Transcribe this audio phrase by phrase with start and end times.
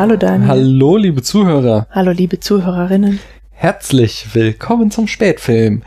[0.00, 0.48] Hallo Daniel.
[0.48, 1.86] Hallo liebe Zuhörer.
[1.90, 3.20] Hallo liebe Zuhörerinnen.
[3.50, 5.82] Herzlich willkommen zum Spätfilm.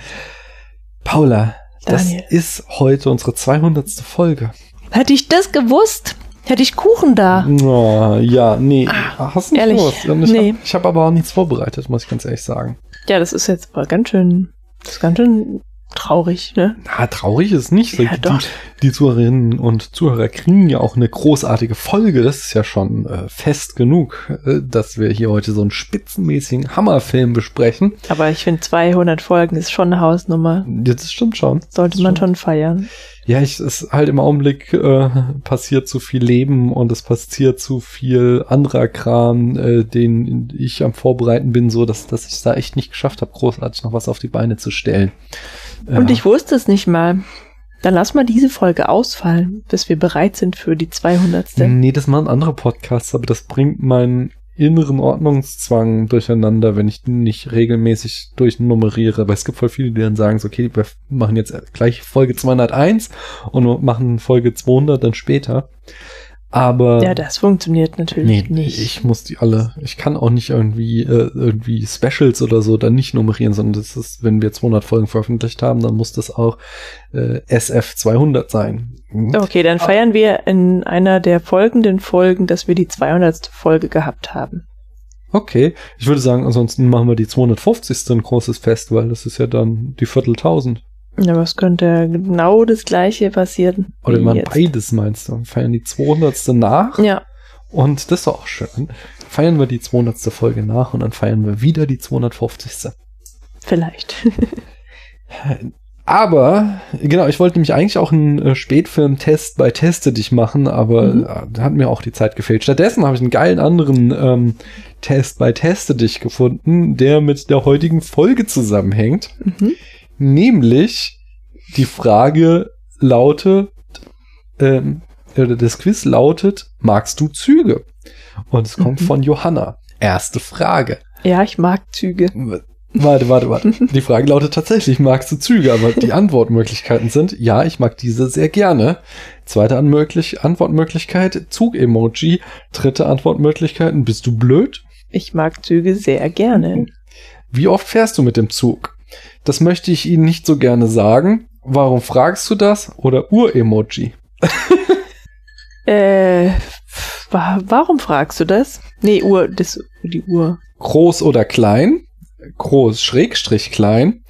[1.03, 1.55] Paula,
[1.87, 2.21] Daniel.
[2.21, 3.89] das ist heute unsere 200.
[3.89, 4.51] Folge.
[4.91, 7.47] Hätte ich das gewusst, hätte ich Kuchen da.
[7.63, 8.87] Oh, ja, nee,
[9.17, 10.05] hast du nicht gewusst.
[10.05, 10.53] Ich Nee.
[10.53, 12.77] habe hab aber auch nichts vorbereitet, muss ich ganz ehrlich sagen.
[13.07, 15.59] Ja, das ist jetzt aber ganz schön, das ist ganz schön
[15.95, 16.75] traurig, ne?
[16.85, 17.97] Na, traurig ist nicht.
[17.99, 18.39] Ja, die, doch.
[18.81, 22.23] die Zuhörerinnen und Zuhörer kriegen ja auch eine großartige Folge.
[22.23, 26.75] Das ist ja schon äh, fest genug, äh, dass wir hier heute so einen spitzenmäßigen
[26.75, 27.93] Hammerfilm besprechen.
[28.09, 30.65] Aber ich finde 200 Folgen ist schon eine Hausnummer.
[30.67, 31.61] Das stimmt schon.
[31.69, 32.89] Sollte man schon feiern.
[33.25, 35.09] Ja, ich, es ist halt im Augenblick äh,
[35.43, 40.93] passiert zu viel Leben und es passiert zu viel anderer Kram, äh, den ich am
[40.93, 44.19] Vorbereiten bin, so dass, dass ich da echt nicht geschafft habe, großartig noch was auf
[44.19, 45.13] die Beine zu stellen.
[45.85, 47.23] Und ich wusste es nicht mal.
[47.81, 51.57] Dann lass mal diese Folge ausfallen, bis wir bereit sind für die 200.
[51.57, 57.51] Nee, das machen andere Podcasts, aber das bringt meinen inneren Ordnungszwang durcheinander, wenn ich nicht
[57.51, 59.23] regelmäßig durchnummeriere.
[59.23, 62.35] Aber es gibt voll viele, die dann sagen, so, okay, wir machen jetzt gleich Folge
[62.35, 63.09] 201
[63.51, 65.69] und machen Folge 200 dann später.
[66.53, 68.79] Aber Ja, das funktioniert natürlich nee, nicht.
[68.79, 72.93] ich muss die alle, ich kann auch nicht irgendwie äh, irgendwie Specials oder so dann
[72.93, 76.59] nicht nummerieren, sondern das ist, wenn wir 200 Folgen veröffentlicht haben, dann muss das auch
[77.11, 78.93] äh, SF 200 sein.
[79.35, 83.47] Okay, dann feiern wir in einer der folgenden Folgen, dass wir die 200.
[83.51, 84.67] Folge gehabt haben.
[85.31, 88.11] Okay, ich würde sagen, ansonsten machen wir die 250.
[88.11, 90.83] ein großes Fest, weil das ist ja dann die Vierteltausend.
[91.25, 93.93] Ja, was könnte genau das gleiche passieren?
[94.03, 94.49] Oder jetzt?
[94.53, 95.39] beides meinst du?
[95.39, 96.47] Wir feiern die 200.
[96.49, 97.23] nach Ja,
[97.69, 98.89] und das ist doch auch schön.
[99.29, 100.17] Feiern wir die 200.
[100.33, 102.91] Folge nach und dann feiern wir wieder die 250.
[103.61, 104.15] vielleicht.
[106.05, 111.13] Aber, genau, ich wollte nämlich eigentlich auch einen äh, Spätfilm-Test bei Teste dich machen, aber
[111.13, 111.23] Mhm.
[111.23, 112.61] äh, da hat mir auch die Zeit gefehlt.
[112.63, 114.55] Stattdessen habe ich einen geilen anderen ähm,
[114.99, 119.29] Test bei Teste dich gefunden, der mit der heutigen Folge zusammenhängt.
[119.39, 119.71] mhm.
[120.17, 121.19] Nämlich
[121.75, 122.69] die Frage
[122.99, 123.69] lautet,
[124.59, 125.01] ähm,
[125.35, 127.85] oder das Quiz lautet, magst du Züge?
[128.49, 129.05] Und es kommt Mhm.
[129.07, 129.77] von Johanna.
[129.99, 130.99] Erste Frage.
[131.23, 132.29] Ja, ich mag Züge.
[132.95, 133.71] Warte, warte, warte.
[133.91, 135.73] Die Frage lautet tatsächlich, magst du Züge?
[135.73, 138.99] Aber die Antwortmöglichkeiten sind, ja, ich mag diese sehr gerne.
[139.45, 142.41] Zweite Anmöglich Antwortmöglichkeit, Zug-Emoji.
[142.71, 144.83] Dritte Antwortmöglichkeit, bist du blöd?
[145.09, 146.85] Ich mag Züge sehr gerne.
[147.49, 148.95] Wie oft fährst du mit dem Zug?
[149.43, 151.47] Das möchte ich Ihnen nicht so gerne sagen.
[151.65, 152.91] Warum fragst du das?
[152.97, 154.13] Oder Ur-Emoji.
[155.85, 156.51] Äh,
[157.29, 158.79] wa warum fragst du das?
[159.01, 160.57] Nee, Uhr, das, die Uhr.
[160.79, 162.05] Groß oder klein?
[162.57, 164.23] Groß, Schrägstrich klein.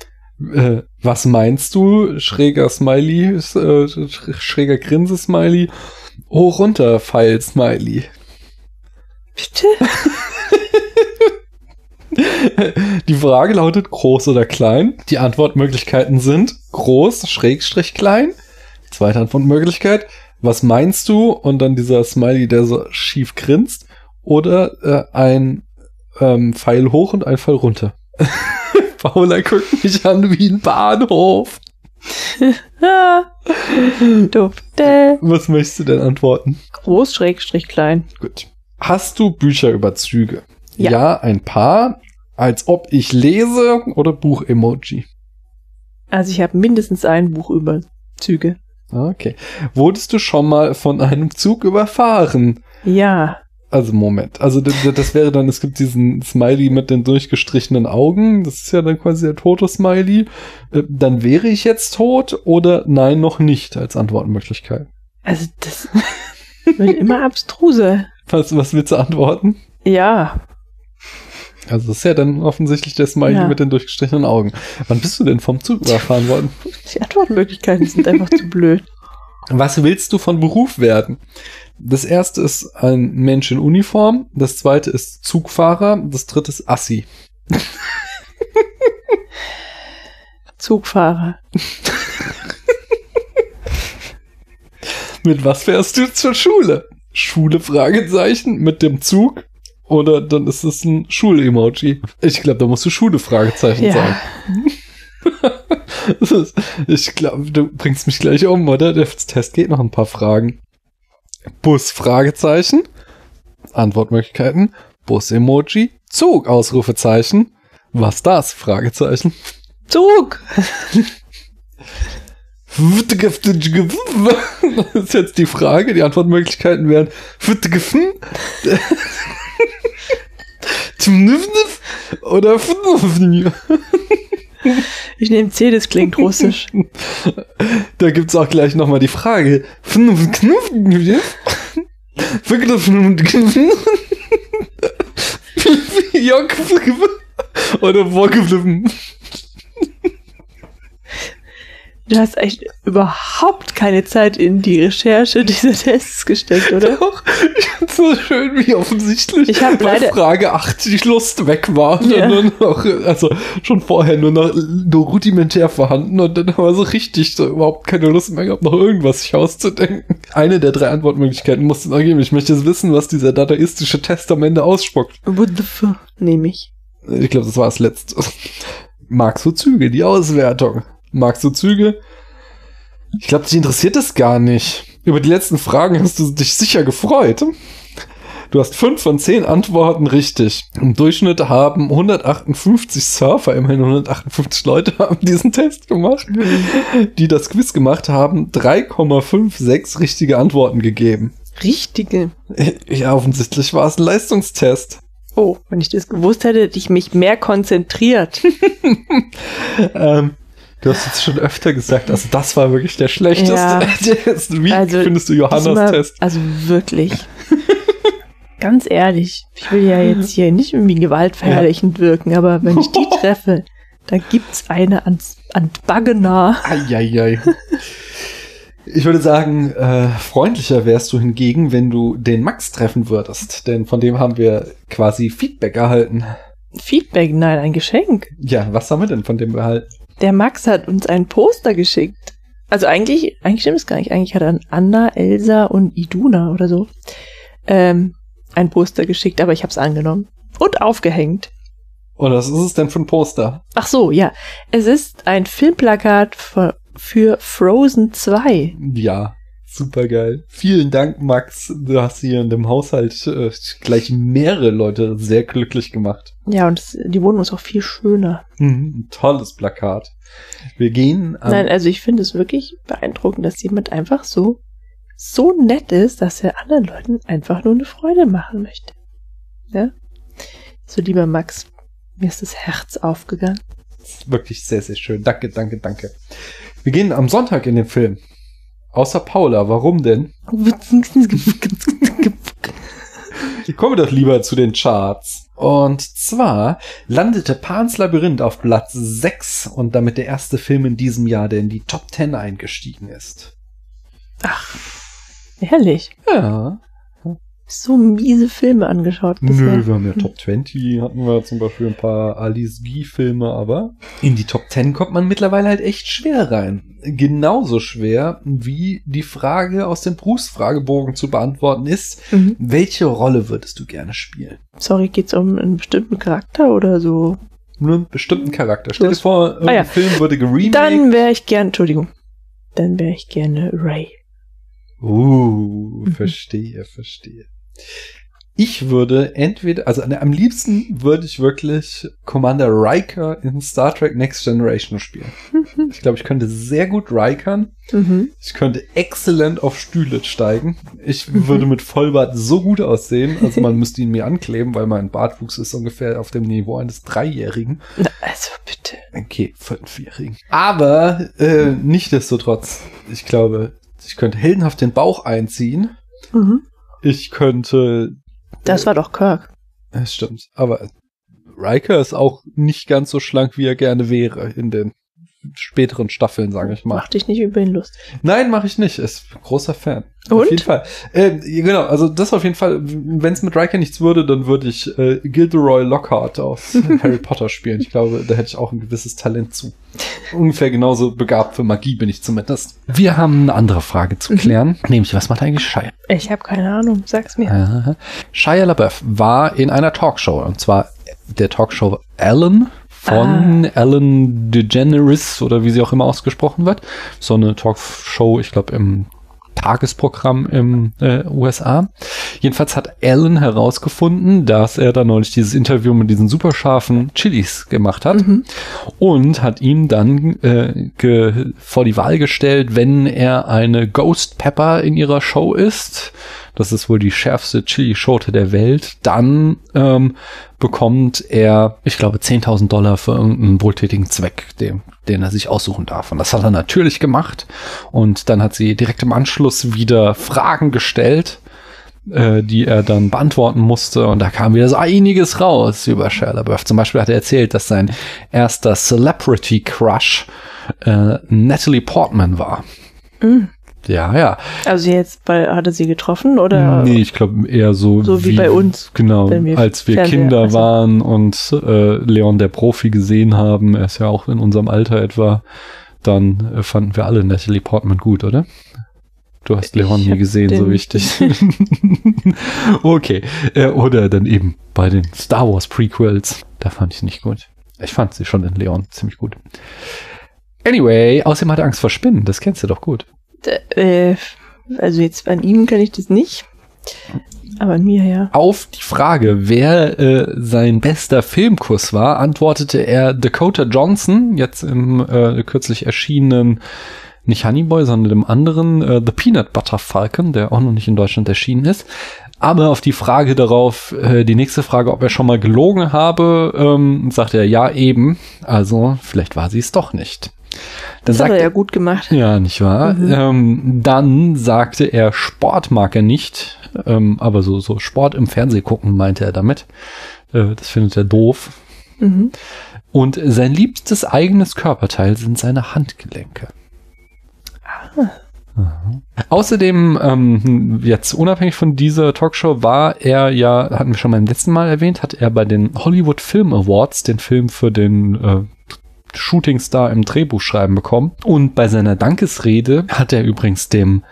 [0.52, 2.18] Äh, was meinst du?
[2.20, 5.70] Schräger Smiley, äh, sch- schräger Grinse-Smiley.
[6.32, 8.06] Hoch runter Pfeil Smiley.
[9.36, 9.68] Bitte?
[13.08, 14.96] Die Frage lautet groß oder klein.
[15.10, 18.34] Die Antwortmöglichkeiten sind groß, Schrägstrich klein.
[18.92, 20.08] Zweite Antwortmöglichkeit.
[20.42, 21.32] Was meinst du?
[21.32, 23.86] Und dann dieser Smiley, der so schief grinst.
[24.22, 25.64] Oder äh, ein
[26.20, 27.94] ähm, Pfeil hoch und ein Pfeil runter.
[28.98, 31.60] Paula guckt mich an wie ein Bahnhof.
[32.82, 33.32] Ah,
[34.30, 35.18] dufte.
[35.22, 36.60] Was möchtest du denn antworten?
[36.74, 38.04] Groß, Schrägstrich, klein.
[38.20, 38.48] Gut.
[38.78, 40.44] Hast du Bücher über Züge?
[40.78, 41.20] Ja.
[41.20, 42.00] ein paar.
[42.36, 45.06] Als ob ich lese oder Buch-Emoji.
[46.10, 47.82] Also ich habe mindestens ein Buch über
[48.18, 48.58] Züge.
[48.92, 49.36] Okay.
[49.76, 52.64] Wurdest du schon mal von einem Zug überfahren?
[52.84, 53.38] Ja.
[53.70, 54.40] Also Moment.
[54.40, 58.44] Also das wäre dann, es gibt diesen Smiley mit den durchgestrichenen Augen.
[58.44, 60.26] Das ist ja dann quasi der tote Smiley.
[60.72, 64.88] Äh, Dann wäre ich jetzt tot oder nein, noch nicht als Antwortmöglichkeit.
[65.24, 65.88] Also das
[66.78, 68.06] wird immer abstruser.
[68.28, 69.56] Was, was willst du antworten?
[69.86, 70.42] Ja.
[71.70, 73.48] Also das ist ja dann offensichtlich der Smiley Ja.
[73.48, 74.52] mit den durchgestrichenen Augen.
[74.88, 76.50] Wann bist du denn vom Zug überfahren worden?
[76.94, 78.84] Die Antwortmöglichkeiten sind einfach zu blöd.
[79.50, 81.18] Was willst du von Beruf werden?
[81.78, 87.06] Das erste ist ein Mensch in Uniform, das zweite ist Zugfahrer, das dritte ist Assi.
[90.58, 91.40] Zugfahrer.
[95.26, 96.88] Mit was fährst du zur Schule?
[97.12, 99.44] Schule Fragezeichen mit dem Zug
[99.86, 102.02] oder dann ist es ein Schul-Emoji.
[102.22, 103.94] Ich glaube, da musst du Schule Fragezeichen Ja.
[103.94, 104.16] sagen.
[106.20, 106.54] Ist,
[106.88, 108.92] ich glaube, du bringst mich gleich um, oder?
[108.94, 110.60] Der Test geht noch ein paar Fragen.
[111.62, 112.84] Bus Fragezeichen.
[113.72, 114.74] Antwortmöglichkeiten.
[115.06, 115.92] Bus Emoji.
[116.10, 117.56] Zug Ausrufezeichen.
[117.94, 118.52] Was das?
[118.54, 119.34] Fragezeichen.
[119.88, 120.42] Zug.
[124.86, 125.94] Das ist jetzt die Frage.
[125.94, 127.08] Die Antwortmöglichkeiten wären
[132.22, 132.60] oder
[135.18, 136.68] Ich nehme C, das klingt russisch.
[137.98, 139.66] Da gibt's auch gleich nochmal die Frage.
[147.82, 148.90] Oder vorgeflippen.
[152.10, 156.98] Du hast echt überhaupt keine Zeit in die Recherche dieser Tests gesteckt, oder?
[156.98, 157.24] Doch,
[157.58, 162.04] ich find's so schön, wie offensichtlich Ich hab bei Frage 8 die Lust weg war.
[162.04, 162.28] Ja.
[162.60, 163.30] Noch, also
[163.62, 167.88] schon vorher nur noch nur rudimentär vorhanden und dann haben wir so richtig so überhaupt
[167.88, 170.18] keine Lust mehr gehabt, noch irgendwas sich auszudenken.
[170.34, 172.20] Eine der drei Antwortmöglichkeiten musste noch geben.
[172.20, 175.20] Ich möchte jetzt wissen, was dieser dadaistische Test am Ende ausspuckt.
[175.26, 176.00] What the fuck?
[176.20, 176.74] Nehme ich.
[177.08, 178.16] Ich glaube, das war das letzte.
[179.08, 179.90] Magst du Züge?
[179.90, 180.84] Die Auswertung.
[181.14, 182.02] Magst du Züge?
[183.20, 184.86] Ich glaube, dich interessiert das gar nicht.
[185.06, 187.46] Über die letzten Fragen hast du dich sicher gefreut.
[188.50, 190.66] Du hast fünf von zehn Antworten richtig.
[190.80, 196.28] Im Durchschnitt haben 158 Surfer, immerhin 158 Leute haben diesen Test gemacht,
[197.18, 201.34] die das Quiz gemacht haben, 3,56 richtige Antworten gegeben.
[201.64, 202.32] Richtige.
[202.90, 205.00] Ja, offensichtlich war es ein Leistungstest.
[205.36, 208.42] Oh, wenn ich das gewusst hätte, hätte ich mich mehr konzentriert.
[209.96, 210.36] Ähm,
[210.84, 213.80] du hast jetzt schon öfter gesagt, also das war wirklich der schlechteste Ja.
[214.24, 214.62] Test.
[214.64, 216.16] Wie Also, findest du Johannas Test?
[216.22, 217.14] Also wirklich.
[218.60, 223.08] Ganz ehrlich, ich will ja jetzt hier nicht irgendwie gewaltverherrlichend wirken, aber wenn ich die
[223.20, 223.66] treffe,
[224.08, 226.58] dann gibt's eine ans, an Baggener.
[226.64, 227.40] Eieiei.
[228.86, 233.86] Ich würde sagen, äh, freundlicher wärst du hingegen, wenn du den Max treffen würdest, denn
[233.86, 236.26] von dem haben wir quasi Feedback erhalten.
[236.82, 238.28] Feedback, nein, ein Geschenk.
[238.40, 239.88] Ja, was haben wir denn von dem erhalten?
[240.24, 242.34] Der Max hat uns ein Poster geschickt.
[242.70, 244.14] Also eigentlich, eigentlich stimmt es gar nicht.
[244.14, 246.88] Eigentlich hat er an Anna, Elsa und Iduna oder so
[247.68, 248.16] ähm,
[248.56, 250.30] ein Poster geschickt, aber ich habe es angenommen
[250.60, 251.52] und aufgehängt.
[252.14, 253.66] Und was ist es denn für ein Poster?
[253.76, 254.32] Ach so, ja.
[254.72, 258.78] Es ist ein Filmplakat für, für Frozen 2.
[258.94, 259.36] Ja,
[259.74, 260.44] super geil.
[260.48, 261.74] Vielen Dank, Max.
[261.76, 266.36] Du hast hier in dem Haushalt äh, gleich mehrere Leute sehr glücklich gemacht.
[266.46, 268.46] Ja, und es, die Wohnung ist auch viel schöner.
[268.58, 270.10] Mhm, ein tolles Plakat.
[270.78, 274.62] Wir gehen Nein, also ich finde es wirklich beeindruckend, dass jemand einfach so,
[275.16, 278.94] so nett ist, dass er anderen Leuten einfach nur eine Freude machen möchte.
[279.68, 279.92] Ja?
[280.86, 281.68] So, lieber Max,
[282.16, 283.60] mir ist das Herz aufgegangen.
[284.28, 285.24] wirklich sehr, sehr schön.
[285.24, 286.12] Danke, danke, danke.
[286.84, 288.18] Wir gehen am Sonntag in den Film.
[288.94, 289.68] Außer Paula.
[289.68, 290.34] Warum denn?
[293.78, 295.50] Kommen wir doch lieber zu den Charts.
[295.56, 301.28] Und zwar landete Pans Labyrinth auf Platz 6 und damit der erste Film in diesem
[301.28, 303.58] Jahr, der in die Top 10 eingestiegen ist.
[304.44, 304.76] Ach,
[305.60, 306.12] ehrlich.
[306.28, 306.80] Ja.
[307.66, 309.38] So miese Filme angeschaut.
[309.42, 309.78] bisher.
[309.78, 313.96] Nö, wir haben ja Top 20, hatten wir zum Beispiel ein paar Alice Guy-Filme, aber
[314.22, 316.98] in die Top 10 kommt man mittlerweile halt echt schwer rein.
[317.04, 322.56] Genauso schwer, wie die Frage aus dem Berufsfragebogen zu beantworten ist, Mhm.
[322.60, 324.58] welche Rolle würdest du gerne spielen?
[324.78, 327.38] Sorry, geht's um einen bestimmten Charakter oder so?
[327.80, 328.94] Nur einen bestimmten Charakter.
[328.94, 329.80] Stell dir vor, Ah ja.
[329.82, 330.76] ein Film würde geremaked.
[330.76, 332.10] Dann wäre ich gern, Entschuldigung.
[332.76, 334.10] Dann wäre ich gerne Ray.
[335.02, 336.12] Uh, Mhm.
[336.12, 337.46] verstehe, verstehe.
[338.56, 344.16] Ich würde entweder, also ne, am liebsten würde ich wirklich Commander Riker in Star Trek
[344.16, 345.32] Next Generation spielen.
[345.90, 347.72] Ich glaube, ich könnte sehr gut Rikern.
[347.92, 348.30] mhm.
[348.40, 350.78] Ich könnte exzellent auf Stühle steigen.
[351.04, 351.48] Ich Mhm.
[351.48, 353.38] würde mit Vollbart so gut aussehen.
[353.42, 357.02] Also man müsste ihn mir ankleben, weil mein Bartwuchs ist ungefähr auf dem Niveau eines
[357.02, 357.82] Dreijährigen.
[357.98, 358.98] Na, also bitte.
[359.16, 360.38] Okay, Fünfjährigen.
[360.50, 363.74] Aber äh, nichtdestotrotz, ich glaube,
[364.06, 365.90] ich könnte heldenhaft den Bauch einziehen.
[366.34, 366.62] Mhm.
[367.04, 368.16] Ich könnte.
[368.64, 369.54] Das war doch Kirk.
[369.92, 370.48] Es stimmt.
[370.54, 370.88] Aber
[371.58, 374.94] Riker ist auch nicht ganz so schlank, wie er gerne wäre in den
[375.56, 376.96] späteren Staffeln, sage ich mal.
[376.96, 378.00] Mach dich nicht über ihn lustig.
[378.22, 379.00] Nein, mache ich nicht.
[379.00, 380.04] Ist ein großer Fan.
[380.30, 380.44] Und?
[380.44, 380.84] Auf jeden Fall.
[381.12, 382.80] Äh, genau, also das auf jeden Fall.
[382.82, 387.50] Wenn es mit Riker nichts würde, dann würde ich äh, Gilderoy Lockhart aus Harry Potter
[387.50, 387.82] spielen.
[387.82, 389.74] Ich glaube, da hätte ich auch ein gewisses Talent zu.
[390.32, 392.80] Ungefähr genauso begabt für Magie bin ich zumindest.
[392.88, 394.78] Wir haben eine andere Frage zu klären.
[394.88, 395.92] Nämlich, was macht eigentlich Shia?
[396.08, 397.96] Ich habe keine Ahnung, sag's mir.
[398.32, 400.90] Shia LaBeouf war in einer Talkshow, und zwar
[401.28, 402.68] der Talkshow Ellen
[403.04, 406.82] von Ellen DeGeneres oder wie sie auch immer ausgesprochen wird.
[407.20, 409.08] So eine Talkshow, ich glaube im
[409.56, 411.90] Tagesprogramm im äh, USA.
[412.40, 417.68] Jedenfalls hat Alan herausgefunden, dass er da neulich dieses Interview mit diesen super scharfen Chilis
[417.70, 418.44] gemacht hat Mhm.
[419.00, 420.90] und hat ihm dann äh,
[421.58, 426.14] vor die Wahl gestellt, wenn er eine Ghost Pepper in ihrer Show ist,
[426.56, 430.16] das ist wohl die schärfste Chili-Schote der Welt, dann ähm,
[430.60, 435.86] bekommt er, ich glaube, 10.000 Dollar für irgendeinen wohltätigen Zweck, den, den er sich aussuchen
[435.86, 436.12] darf.
[436.12, 437.48] Und das hat er natürlich gemacht.
[437.92, 441.40] Und dann hat sie direkt im Anschluss wieder Fragen gestellt,
[442.10, 444.08] äh, die er dann beantworten musste.
[444.08, 446.66] Und da kam wieder so einiges raus über Shia LaBeouf.
[446.66, 447.92] Zum Beispiel hat er erzählt, dass sein
[448.32, 450.28] erster Celebrity Crush
[450.86, 452.64] äh, Natalie Portman war.
[453.22, 453.50] Mhm.
[453.88, 454.38] Ja, ja.
[454.66, 456.84] Also jetzt bei, hat er sie getroffen oder?
[456.84, 460.40] Nee, ich glaube eher so, So wie bei uns, Genau, wir als wir Fernseher- Kinder
[460.42, 464.68] also- waren und äh, Leon der Profi gesehen haben, er ist ja auch in unserem
[464.70, 465.44] Alter etwa,
[466.02, 468.46] dann äh, fanden wir alle Natalie Portman gut, oder?
[469.46, 471.20] Du hast Leon nie gesehen, so wichtig.
[472.84, 473.22] okay.
[473.56, 476.42] Äh, oder dann eben bei den Star Wars Prequels.
[476.60, 477.48] Da fand ich sie nicht gut.
[477.80, 479.36] Ich fand sie schon in Leon ziemlich gut.
[480.66, 482.24] Anyway, außerdem hat er Angst vor Spinnen.
[482.24, 483.06] Das kennst du doch gut.
[483.48, 484.16] Äh,
[484.78, 486.46] also jetzt an ihm kann ich das nicht.
[487.60, 488.30] Aber an mir ja.
[488.34, 495.00] Auf die Frage, wer äh, sein bester Filmkuss war, antwortete er Dakota Johnson, jetzt im
[495.02, 496.62] äh, kürzlich erschienenen,
[497.26, 500.96] nicht Honeyboy, sondern dem anderen äh, The Peanut Butter Falcon, der auch noch nicht in
[500.96, 501.86] Deutschland erschienen ist.
[502.40, 506.54] Aber auf die Frage darauf, äh, die nächste Frage, ob er schon mal gelogen habe,
[506.58, 508.18] ähm, sagte er ja eben.
[508.42, 510.32] Also vielleicht war sie es doch nicht.
[510.54, 510.60] Dann
[511.06, 512.12] Das hat sagt er ja gut gemacht.
[512.12, 512.94] ja, nicht wahr?
[512.94, 513.12] Mhm.
[513.14, 518.64] Ähm, dann sagte er, Sport mag er nicht, ähm, aber so, so Sport im Fernsehen
[518.64, 519.66] gucken meinte er damit.
[520.34, 521.52] Äh, das findet er doof.
[522.00, 522.32] Mhm.
[522.92, 526.48] Und sein liebstes eigenes Körperteil sind seine Handgelenke.
[527.64, 528.12] Aha.
[529.30, 534.52] Außerdem, ähm, jetzt unabhängig von dieser Talkshow, war er ja, hatten wir schon beim letzten
[534.52, 538.42] Mal erwähnt, hat er bei den Hollywood Film Awards den Film für den äh,
[539.14, 541.12] Shootingstar im Drehbuchschreiben bekommen.
[541.24, 544.04] Und bei seiner Dankesrede hat er übrigens dem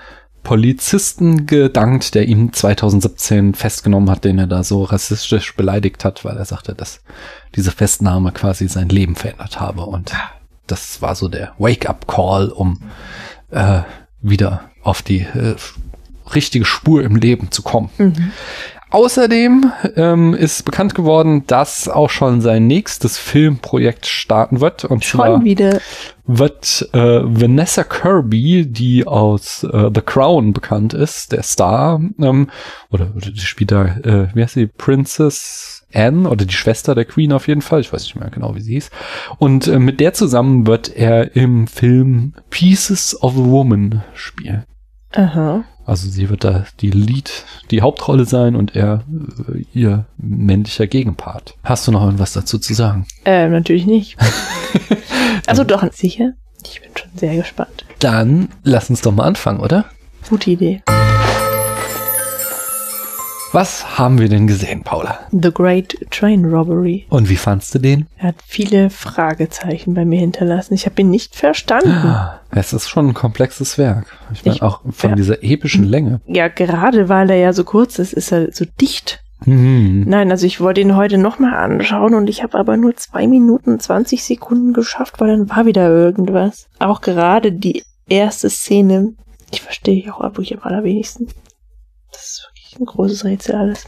[0.44, 6.36] Polizisten gedankt, der ihn 2017 festgenommen hat, den er da so rassistisch beleidigt hat, weil
[6.38, 7.02] er sagte, dass
[7.56, 9.84] diese Festnahme quasi sein Leben verändert habe.
[9.84, 10.14] Und
[10.66, 12.82] das war so der Wake-up-Call, um
[13.52, 13.82] äh,
[14.22, 15.56] wieder auf die äh,
[16.34, 17.90] richtige Spur im Leben zu kommen.
[17.98, 18.32] Mhm.
[18.92, 24.84] Außerdem ähm, ist bekannt geworden, dass auch schon sein nächstes Filmprojekt starten wird.
[24.84, 25.80] Und zwar Schon wieder.
[26.28, 32.50] wird äh, Vanessa Kirby, die aus äh, The Crown bekannt ist, der Star, ähm,
[32.90, 37.06] oder, oder die spielt da, äh, wie heißt sie, Princess Anne oder die Schwester der
[37.06, 38.90] Queen auf jeden Fall, ich weiß nicht mehr genau, wie sie hieß.
[39.38, 44.64] Und äh, mit der zusammen wird er im Film Pieces of a Woman spielen.
[45.14, 45.64] Aha.
[45.92, 49.04] Also sie wird da die Lead, die Hauptrolle sein und er
[49.54, 51.56] äh, ihr männlicher Gegenpart.
[51.66, 53.06] Hast du noch irgendwas dazu zu sagen?
[53.26, 54.16] Äh, natürlich nicht.
[55.48, 56.32] also doch, sicher.
[56.66, 57.84] Ich bin schon sehr gespannt.
[58.00, 59.84] Dann lass uns doch mal anfangen, oder?
[60.30, 60.82] Gute Idee.
[63.54, 65.20] Was haben wir denn gesehen, Paula?
[65.32, 67.06] The Great Train Robbery.
[67.10, 68.08] Und wie fandst du den?
[68.18, 70.74] Er hat viele Fragezeichen bei mir hinterlassen.
[70.74, 72.16] Ich habe ihn nicht verstanden.
[72.52, 74.06] Es ist schon ein komplexes Werk.
[74.34, 75.16] Ich meine, Ich- auch von ja.
[75.18, 76.22] dieser epischen Länge.
[76.28, 79.22] Ja, gerade weil er ja so kurz ist, ist er so dicht.
[79.44, 80.04] Hm.
[80.08, 83.80] Nein, also ich wollte ihn heute nochmal anschauen und ich habe aber nur zwei Minuten
[83.80, 86.68] 20 Sekunden geschafft, weil dann war wieder irgendwas.
[86.80, 89.14] Auch gerade die erste Szene,
[89.52, 91.28] ich verstehe auch wirklich am allerwenigsten.
[92.12, 93.86] Das wirklich ein großes Rätsel alles.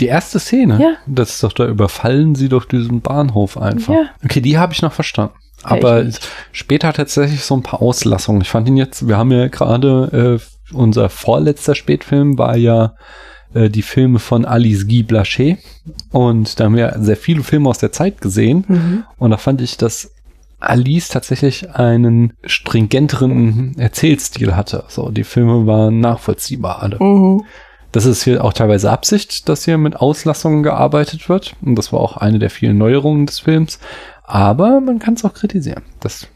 [0.00, 0.94] Die erste Szene, Ja.
[1.06, 3.94] das ist doch, da überfallen sie doch diesen Bahnhof einfach.
[3.94, 4.04] Ja.
[4.24, 5.34] Okay, die habe ich noch verstanden.
[5.64, 6.28] Ja, Aber nicht.
[6.52, 8.42] später tatsächlich so ein paar Auslassungen.
[8.42, 12.94] Ich fand ihn jetzt, wir haben ja gerade, äh, unser vorletzter Spätfilm war ja
[13.54, 15.56] äh, die Filme von Alice Guy Blaché.
[16.10, 18.64] Und da haben wir sehr viele Filme aus der Zeit gesehen.
[18.68, 19.04] Mhm.
[19.18, 20.12] Und da fand ich, dass
[20.60, 24.84] Alice tatsächlich einen stringenteren Erzählstil hatte.
[24.88, 26.98] So, die Filme waren nachvollziehbar alle.
[27.02, 27.44] Mhm.
[27.96, 31.56] Das ist hier auch teilweise Absicht, dass hier mit Auslassungen gearbeitet wird.
[31.62, 33.78] Und das war auch eine der vielen Neuerungen des Films.
[34.22, 35.82] Aber man kann es auch kritisieren.
[36.00, 36.28] Das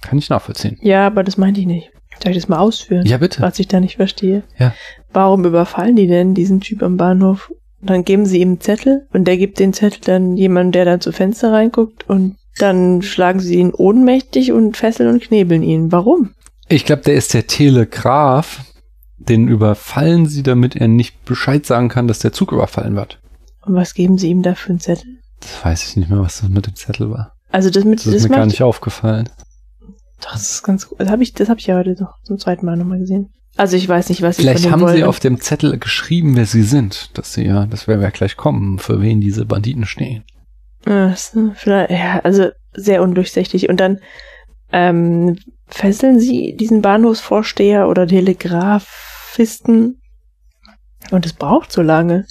[0.00, 0.78] kann ich nachvollziehen.
[0.80, 1.90] Ja, aber das meinte ich nicht.
[2.22, 3.04] Soll ich das mal ausführen?
[3.04, 3.42] Ja, bitte.
[3.42, 4.44] Was ich da nicht verstehe.
[4.60, 4.72] Ja.
[5.12, 7.50] Warum überfallen die denn diesen Typ am Bahnhof?
[7.82, 11.00] Dann geben sie ihm einen Zettel und der gibt den Zettel dann jemandem, der da
[11.00, 15.90] zu Fenster reinguckt und dann schlagen sie ihn ohnmächtig und fesseln und knebeln ihn.
[15.90, 16.30] Warum?
[16.68, 18.60] Ich glaube, der ist der Telegraph.
[19.18, 23.20] Den überfallen sie, damit er nicht Bescheid sagen kann, dass der Zug überfallen wird.
[23.64, 25.18] Und was geben sie ihm da für einen Zettel?
[25.40, 27.34] Das weiß ich nicht mehr, was das mit dem Zettel war.
[27.50, 29.28] Also das mit Das ist mir gar nicht aufgefallen.
[30.20, 31.00] Doch, das ist ganz gut.
[31.00, 33.30] Das habe ich, das habe ich ja heute doch zum zweiten Mal nochmal gesehen.
[33.56, 35.04] Also ich weiß nicht, was sie Vielleicht haben dem sie wollen.
[35.04, 37.10] auf dem Zettel geschrieben, wer sie sind.
[37.18, 40.24] Dass sie ja, das werden wir ja gleich kommen, für wen diese Banditen stehen.
[40.86, 41.16] Ja, äh,
[41.54, 43.68] vielleicht, ja, also sehr undurchsichtig.
[43.68, 43.98] Und dann
[44.72, 50.00] ähm, fesseln sie diesen Bahnhofsvorsteher oder Telegrafisten.
[51.10, 52.26] Und es braucht so lange.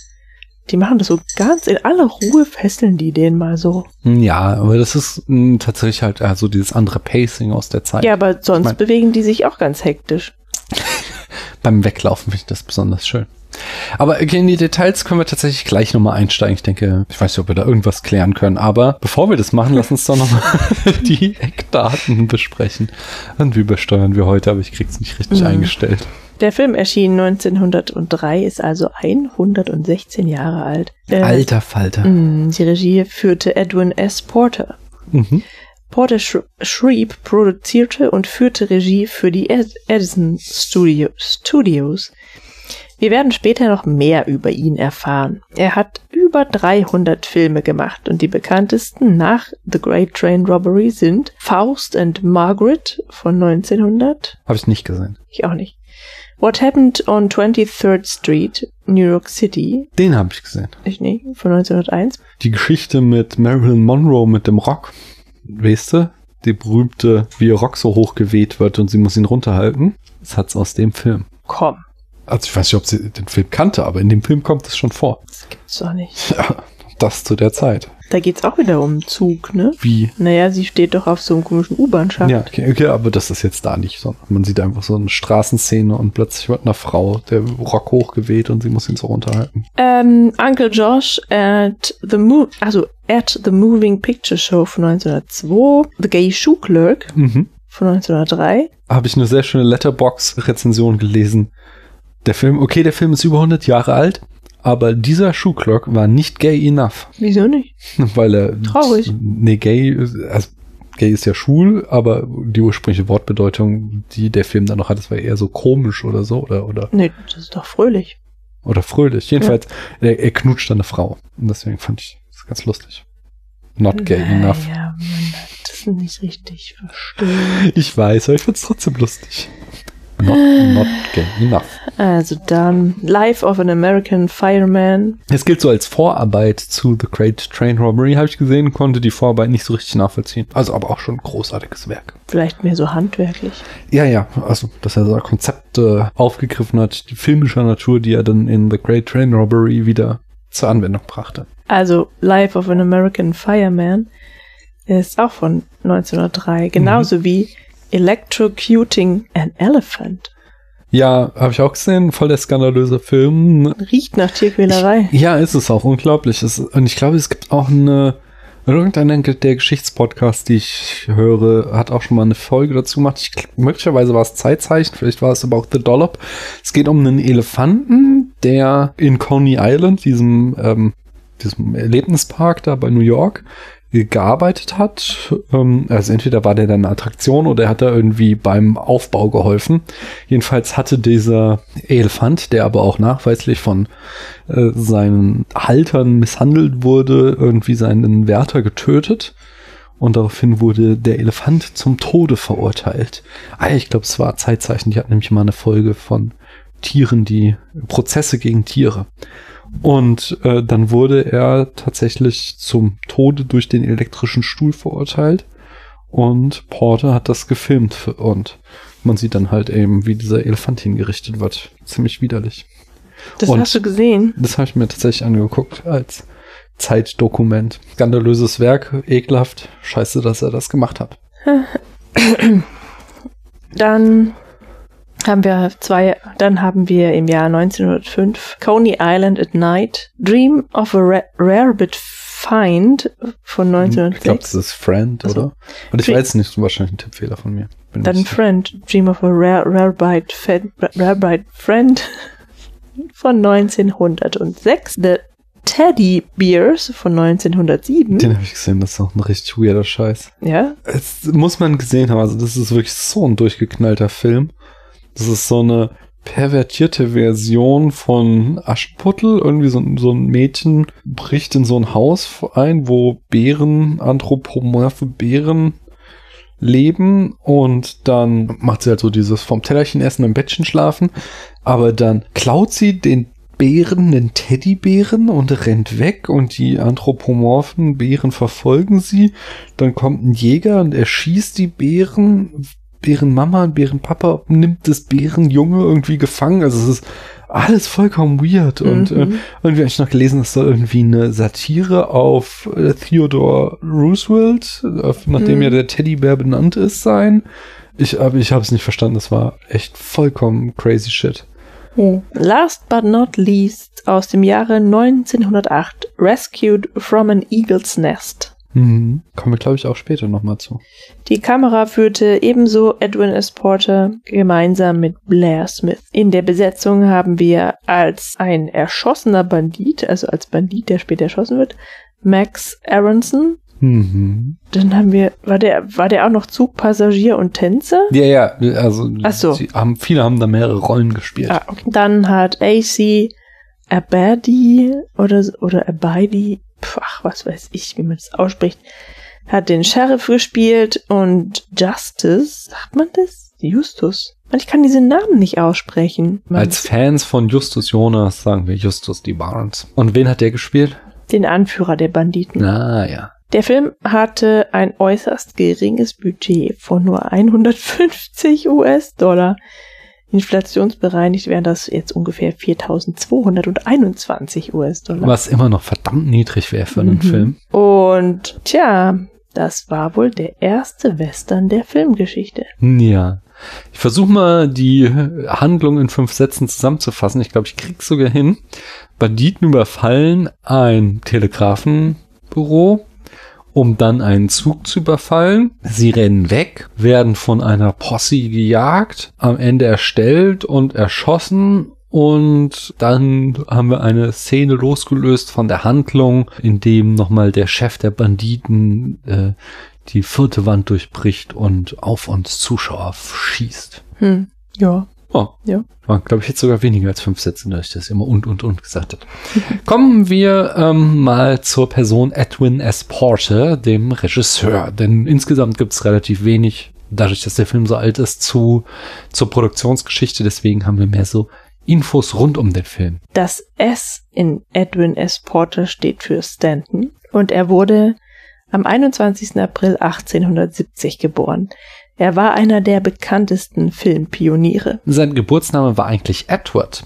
[0.70, 3.86] Die machen das so ganz in aller Ruhe, fesseln die den mal so.
[4.04, 8.04] Hm, Ja, aber das ist mh, tatsächlich halt also dieses andere Pacing aus der Zeit.
[8.04, 10.34] Ja, aber sonst mein- bewegen die sich auch ganz hektisch.
[11.64, 13.28] Beim Weglaufen finde ich das besonders schön.
[13.98, 16.56] Aber okay, in die Details können wir tatsächlich gleich nochmal einsteigen.
[16.56, 18.58] Ich denke, ich weiß nicht, ob wir da irgendwas klären können.
[18.58, 20.42] Aber bevor wir das machen, lass uns doch nochmal
[21.04, 22.90] die Eckdaten besprechen.
[23.38, 24.52] Und wie besteuern wir heute?
[24.52, 25.48] Aber ich krieg's nicht richtig Mhm.
[25.48, 26.08] eingestellt.
[26.40, 30.94] Der Film erschien 1903, ist also 116 Jahre alt.
[31.10, 32.06] Äh, Alter Falter.
[32.06, 34.22] mh, Die Regie führte Edwin S.
[34.22, 34.76] Porter.
[35.12, 35.42] Mhm.
[35.90, 42.12] Porter Sh Schrieb, produzierte und führte Regie für die Ed Edison Studio Studios.
[43.00, 45.42] Wir werden später noch mehr über ihn erfahren.
[45.56, 51.32] Er hat über 300 Filme gemacht und die bekanntesten nach The Great Train Robbery sind
[51.38, 55.18] Faust and Margaret von 1900, Habe ich nicht gesehen.
[55.30, 55.78] ich auch nicht.
[56.40, 60.68] What Happened on 23rd Street, New York City, Den habe ich gesehen.
[60.84, 62.20] ich nicht, von 1901.
[62.42, 64.94] Die Geschichte mit Marilyn Monroe mit dem Rock.
[65.44, 66.10] Weißt du?
[66.46, 69.96] Die berühmte, wie ihr Rock so hochgeweht wird und sie muss ihn runterhalten.
[70.20, 71.26] Das hat's aus dem Film.
[71.48, 71.78] Komm,
[72.28, 74.78] Also ich weiß nicht, ob sie den Film kannte, aber in dem Film kommt es
[74.78, 75.22] schon vor.
[75.28, 76.32] das gibt's doch nicht.
[76.38, 76.58] Ja,
[77.00, 77.90] das zu der Zeit.
[78.10, 79.74] Da geht's auch wieder um Zug, ne?
[79.82, 80.10] Wie?
[80.18, 82.30] Naja, sie steht doch auf so einem komischen U-Bahn-Schacht.
[82.30, 85.10] Ja, okay, okay, aber das ist jetzt da nicht, sondern man sieht einfach so eine
[85.10, 89.66] Straßenszene und plötzlich wird einer Frau der Rock hochgeweht und sie muss ihn so runterhalten.
[89.78, 96.10] Ähm, Uncle Josh at the Mo also at the Moving Picture Show von 1902, The
[96.10, 97.50] Gay Shoe Clerk Mhm.
[97.68, 98.70] von 1903.
[98.90, 101.52] Habe ich eine sehr schöne Letterbox-Rezension gelesen.
[102.28, 104.22] Der Film, okay, der Film ist über 100 Jahre alt,
[104.62, 107.74] aber dieser Schuhclerk war nicht gay enough, Wieso nicht?
[107.98, 109.12] weil er Traurig.
[109.20, 110.50] Nee, gay, ist- also
[110.98, 115.10] gay ist ja schwul, aber die ursprüngliche Wortbedeutung, die der Film dann noch hat, das
[115.10, 118.20] war eher so komisch oder so oder oder Nee, das ist doch fröhlich.
[118.64, 119.32] oder fröhlich.
[119.32, 119.68] Jedenfalls,
[120.02, 123.06] er, er knutscht eine Frau und deswegen fand ich das ganz lustig.
[123.78, 124.68] Not gay enough.
[124.68, 127.72] Ja, man hat das nicht richtig verstehen.
[127.76, 129.48] Ich weiß, aber ich find's trotzdem lustig.
[130.20, 130.38] Not,
[130.74, 130.88] not
[131.40, 131.80] enough.
[131.98, 135.20] Also dann Life of an American Fireman.
[135.30, 139.12] Es gilt so als Vorarbeit zu The Great Train Robbery, habe ich gesehen, konnte die
[139.12, 140.48] Vorarbeit nicht so richtig nachvollziehen.
[140.54, 142.14] Also aber auch schon ein großartiges Werk.
[142.28, 143.54] Vielleicht mehr so handwerklich.
[143.92, 148.48] Ja, ja, also dass er so Konzepte aufgegriffen hat, die filmischer Natur, die er dann
[148.48, 151.46] in The Great Train Robbery wieder zur Anwendung brachte.
[151.68, 154.08] Also Life of an American Fireman
[154.86, 157.50] ist auch von 1903, genauso wie
[157.92, 160.32] Electrocuting an Elephant.
[160.90, 163.68] Ja, habe ich auch gesehen, voll der skandalöse Film.
[163.92, 165.10] Riecht nach Tierquälerei.
[165.12, 166.44] Ja, ist es auch unglaublich.
[166.44, 168.16] Es, und ich glaube, es gibt auch eine,
[168.66, 173.20] irgendeiner der Geschichtspodcasts, die ich höre, hat auch schon mal eine Folge dazu gemacht.
[173.20, 176.20] Ich, gl- möglicherweise war es Zeitzeichen, vielleicht war es aber auch The Dollop.
[176.64, 180.94] Es geht um einen Elefanten, der in Coney Island, diesem, ähm,
[181.44, 183.44] diesem Erlebnispark da bei New York,
[184.06, 185.34] gearbeitet hat.
[185.52, 189.30] Ähm, also entweder war der dann eine Attraktion oder er hat da irgendwie beim Aufbau
[189.30, 189.82] geholfen.
[190.28, 193.88] Jedenfalls hatte dieser Elefant, der aber auch nachweislich von
[194.48, 199.36] äh, seinen Haltern misshandelt wurde, irgendwie seinen Wärter getötet.
[200.00, 203.24] Und daraufhin wurde der Elefant zum Tode verurteilt.
[203.58, 204.92] Ah, ich glaube, es war Zeitzeichen.
[204.92, 206.34] Die hat nämlich mal eine Folge von
[206.82, 207.56] Tieren, die
[207.88, 209.08] Prozesse gegen Tiere.
[209.82, 215.46] Und äh, dann wurde er tatsächlich zum Tode durch den elektrischen Stuhl verurteilt.
[216.10, 218.60] Und Porter hat das gefilmt und
[219.04, 221.72] man sieht dann halt eben, wie dieser Elefant hingerichtet wird.
[221.86, 222.66] Ziemlich widerlich.
[223.40, 224.34] Das Und- hast du gesehen.
[224.38, 226.26] Das habe ich mir tatsächlich angeguckt als
[226.78, 227.80] Zeitdokument.
[227.94, 229.70] Skandalöses Werk, ekelhaft.
[229.82, 231.18] Scheiße, dass er das gemacht hat.
[233.76, 234.34] Dann
[235.28, 240.96] haben wir zwei, dann haben wir im Jahr 1905 Coney Island at Night, Dream of
[240.96, 241.96] a Ra Rarebit
[242.40, 243.10] Find
[243.44, 244.54] von Ich glaube, das 1906.
[244.54, 245.36] ist Friend, Ach so.
[245.42, 245.54] oder?
[245.92, 247.68] Und ich weiß nicht, wahrscheinlich ein Tippfehler von mir.
[247.92, 248.26] Bin Dann.
[248.26, 252.00] Friend, Dream of a Rare, Rarebite, Fed, Rarebite Friend
[253.14, 254.94] von 1906.
[255.02, 255.16] The
[255.66, 258.20] Teddy Bears von 1907.
[258.20, 260.32] Den habe ich gesehen, das ist auch ein richtig weirder Scheiß.
[260.40, 264.52] Ja, Es muss man gesehen haben, also das ist wirklich so ein durchgeknallter Film.
[265.18, 265.90] Das ist so eine
[266.24, 269.40] pervertierte Version von Aschenputtel.
[269.40, 275.74] Irgendwie so, so ein Mädchen bricht in so ein Haus ein, wo Bären, anthropomorphe Bären
[276.60, 281.12] leben und dann macht sie halt so dieses vom Tellerchen essen im Bettchen schlafen,
[281.64, 283.28] aber dann klaut sie den
[283.60, 289.34] Bären, den Teddybären und rennt weg und die anthropomorphen Bären verfolgen sie.
[289.78, 292.68] Dann kommt ein Jäger und erschießt die Bären,
[293.02, 296.64] Bärenmama und Bärenpapa nimmt das Bärenjunge irgendwie gefangen.
[296.64, 297.08] Also es ist
[297.50, 298.82] alles vollkommen weird.
[298.82, 299.18] Und Mhm.
[299.18, 304.84] äh, irgendwie habe ich noch gelesen, es soll irgendwie eine Satire auf äh, Theodore Roosevelt,
[305.02, 305.62] auf, nachdem Mhm.
[305.64, 307.44] ja der Teddybär benannt ist, sein.
[307.98, 309.16] Ich, aber ich habe es nicht verstanden.
[309.16, 311.46] Das war echt vollkommen crazy shit.
[312.34, 318.56] Last but not least aus dem Jahre 1908 Rescued from an Eagle's Nest.
[318.78, 319.22] Mhm.
[319.36, 320.80] Kommen wir, glaube ich, auch später nochmal zu.
[321.30, 323.52] Die Kamera führte ebenso Edwin S.
[323.52, 326.04] Porter gemeinsam mit Blair Smith.
[326.12, 331.58] In der Besetzung haben wir als ein erschossener Bandit, also als Bandit, der später erschossen
[331.58, 331.76] wird,
[332.22, 333.58] Max Aronson.
[333.80, 334.58] Mhm.
[334.72, 338.04] Dann haben wir, war der, war der auch noch Zugpassagier und Tänzer?
[338.12, 339.54] Ja, ja, also Ach so.
[339.54, 341.50] sie haben, viele haben da mehrere Rollen gespielt.
[341.50, 341.84] Ah, okay.
[341.88, 343.30] Dann hat AC
[343.90, 348.80] Abadi oder, oder Abadi, ach, was weiß ich, wie man das ausspricht,
[349.48, 353.54] hat den Sheriff gespielt und Justice, sagt man das?
[353.60, 354.36] Justus.
[354.52, 356.42] Man, Ich kann diesen Namen nicht aussprechen.
[356.48, 359.88] Man- Als Fans von Justus Jonas sagen wir Justus die Barnes.
[359.96, 360.98] Und wen hat der gespielt?
[361.32, 362.64] den Anführer der Banditen.
[362.64, 363.32] Ah, ja.
[363.52, 369.58] Der Film hatte ein äußerst geringes Budget von nur 150 US-Dollar.
[370.32, 375.28] Inflationsbereinigt wären das jetzt ungefähr 4221 US-Dollar.
[375.28, 377.22] Was immer noch verdammt niedrig wäre für einen Mhm.
[377.22, 377.56] Film.
[377.72, 379.20] Und tja,
[379.54, 382.66] das war wohl der erste Western der Filmgeschichte.
[382.80, 383.42] Ja.
[383.92, 385.10] Ich versuche mal die
[385.48, 387.42] Handlung in fünf Sätzen zusammenzufassen.
[387.42, 388.58] Ich glaube, ich krieg's sogar hin.
[389.18, 393.07] Banditen überfallen ein Telegrafenbüro,
[393.78, 395.70] um dann einen Zug zu überfallen.
[395.84, 401.92] Sie rennen weg, werden von einer Posse gejagt, am Ende erstellt und erschossen.
[402.10, 408.00] Und dann haben wir eine Szene losgelöst von der Handlung, in dem nochmal der Chef
[408.00, 409.54] der Banditen äh,
[410.08, 414.04] die vierte Wand durchbricht und auf uns Zuschauer schießt.
[414.16, 415.06] Hm, ja.
[415.34, 415.84] Oh, Ja.
[416.06, 418.64] war, glaube ich, jetzt sogar weniger als fünf Sätze, da ich das immer und und
[418.64, 419.26] und gesagt habe.
[419.86, 423.04] Kommen wir ähm, mal zur Person Edwin S.
[423.04, 424.92] Porter, dem Regisseur.
[424.92, 428.86] Denn insgesamt gibt es relativ wenig, dadurch, dass der Film so alt ist, zu,
[429.34, 430.44] zur Produktionsgeschichte.
[430.44, 431.50] Deswegen haben wir mehr so
[431.86, 433.20] Infos rund um den Film.
[433.34, 435.42] Das S in Edwin S.
[435.44, 438.16] Porter steht für Stanton und er wurde
[438.72, 439.56] am 21.
[439.58, 441.70] April 1870 geboren.
[442.18, 445.00] Er war einer der bekanntesten Filmpioniere.
[445.06, 447.04] Sein Geburtsname war eigentlich Edward.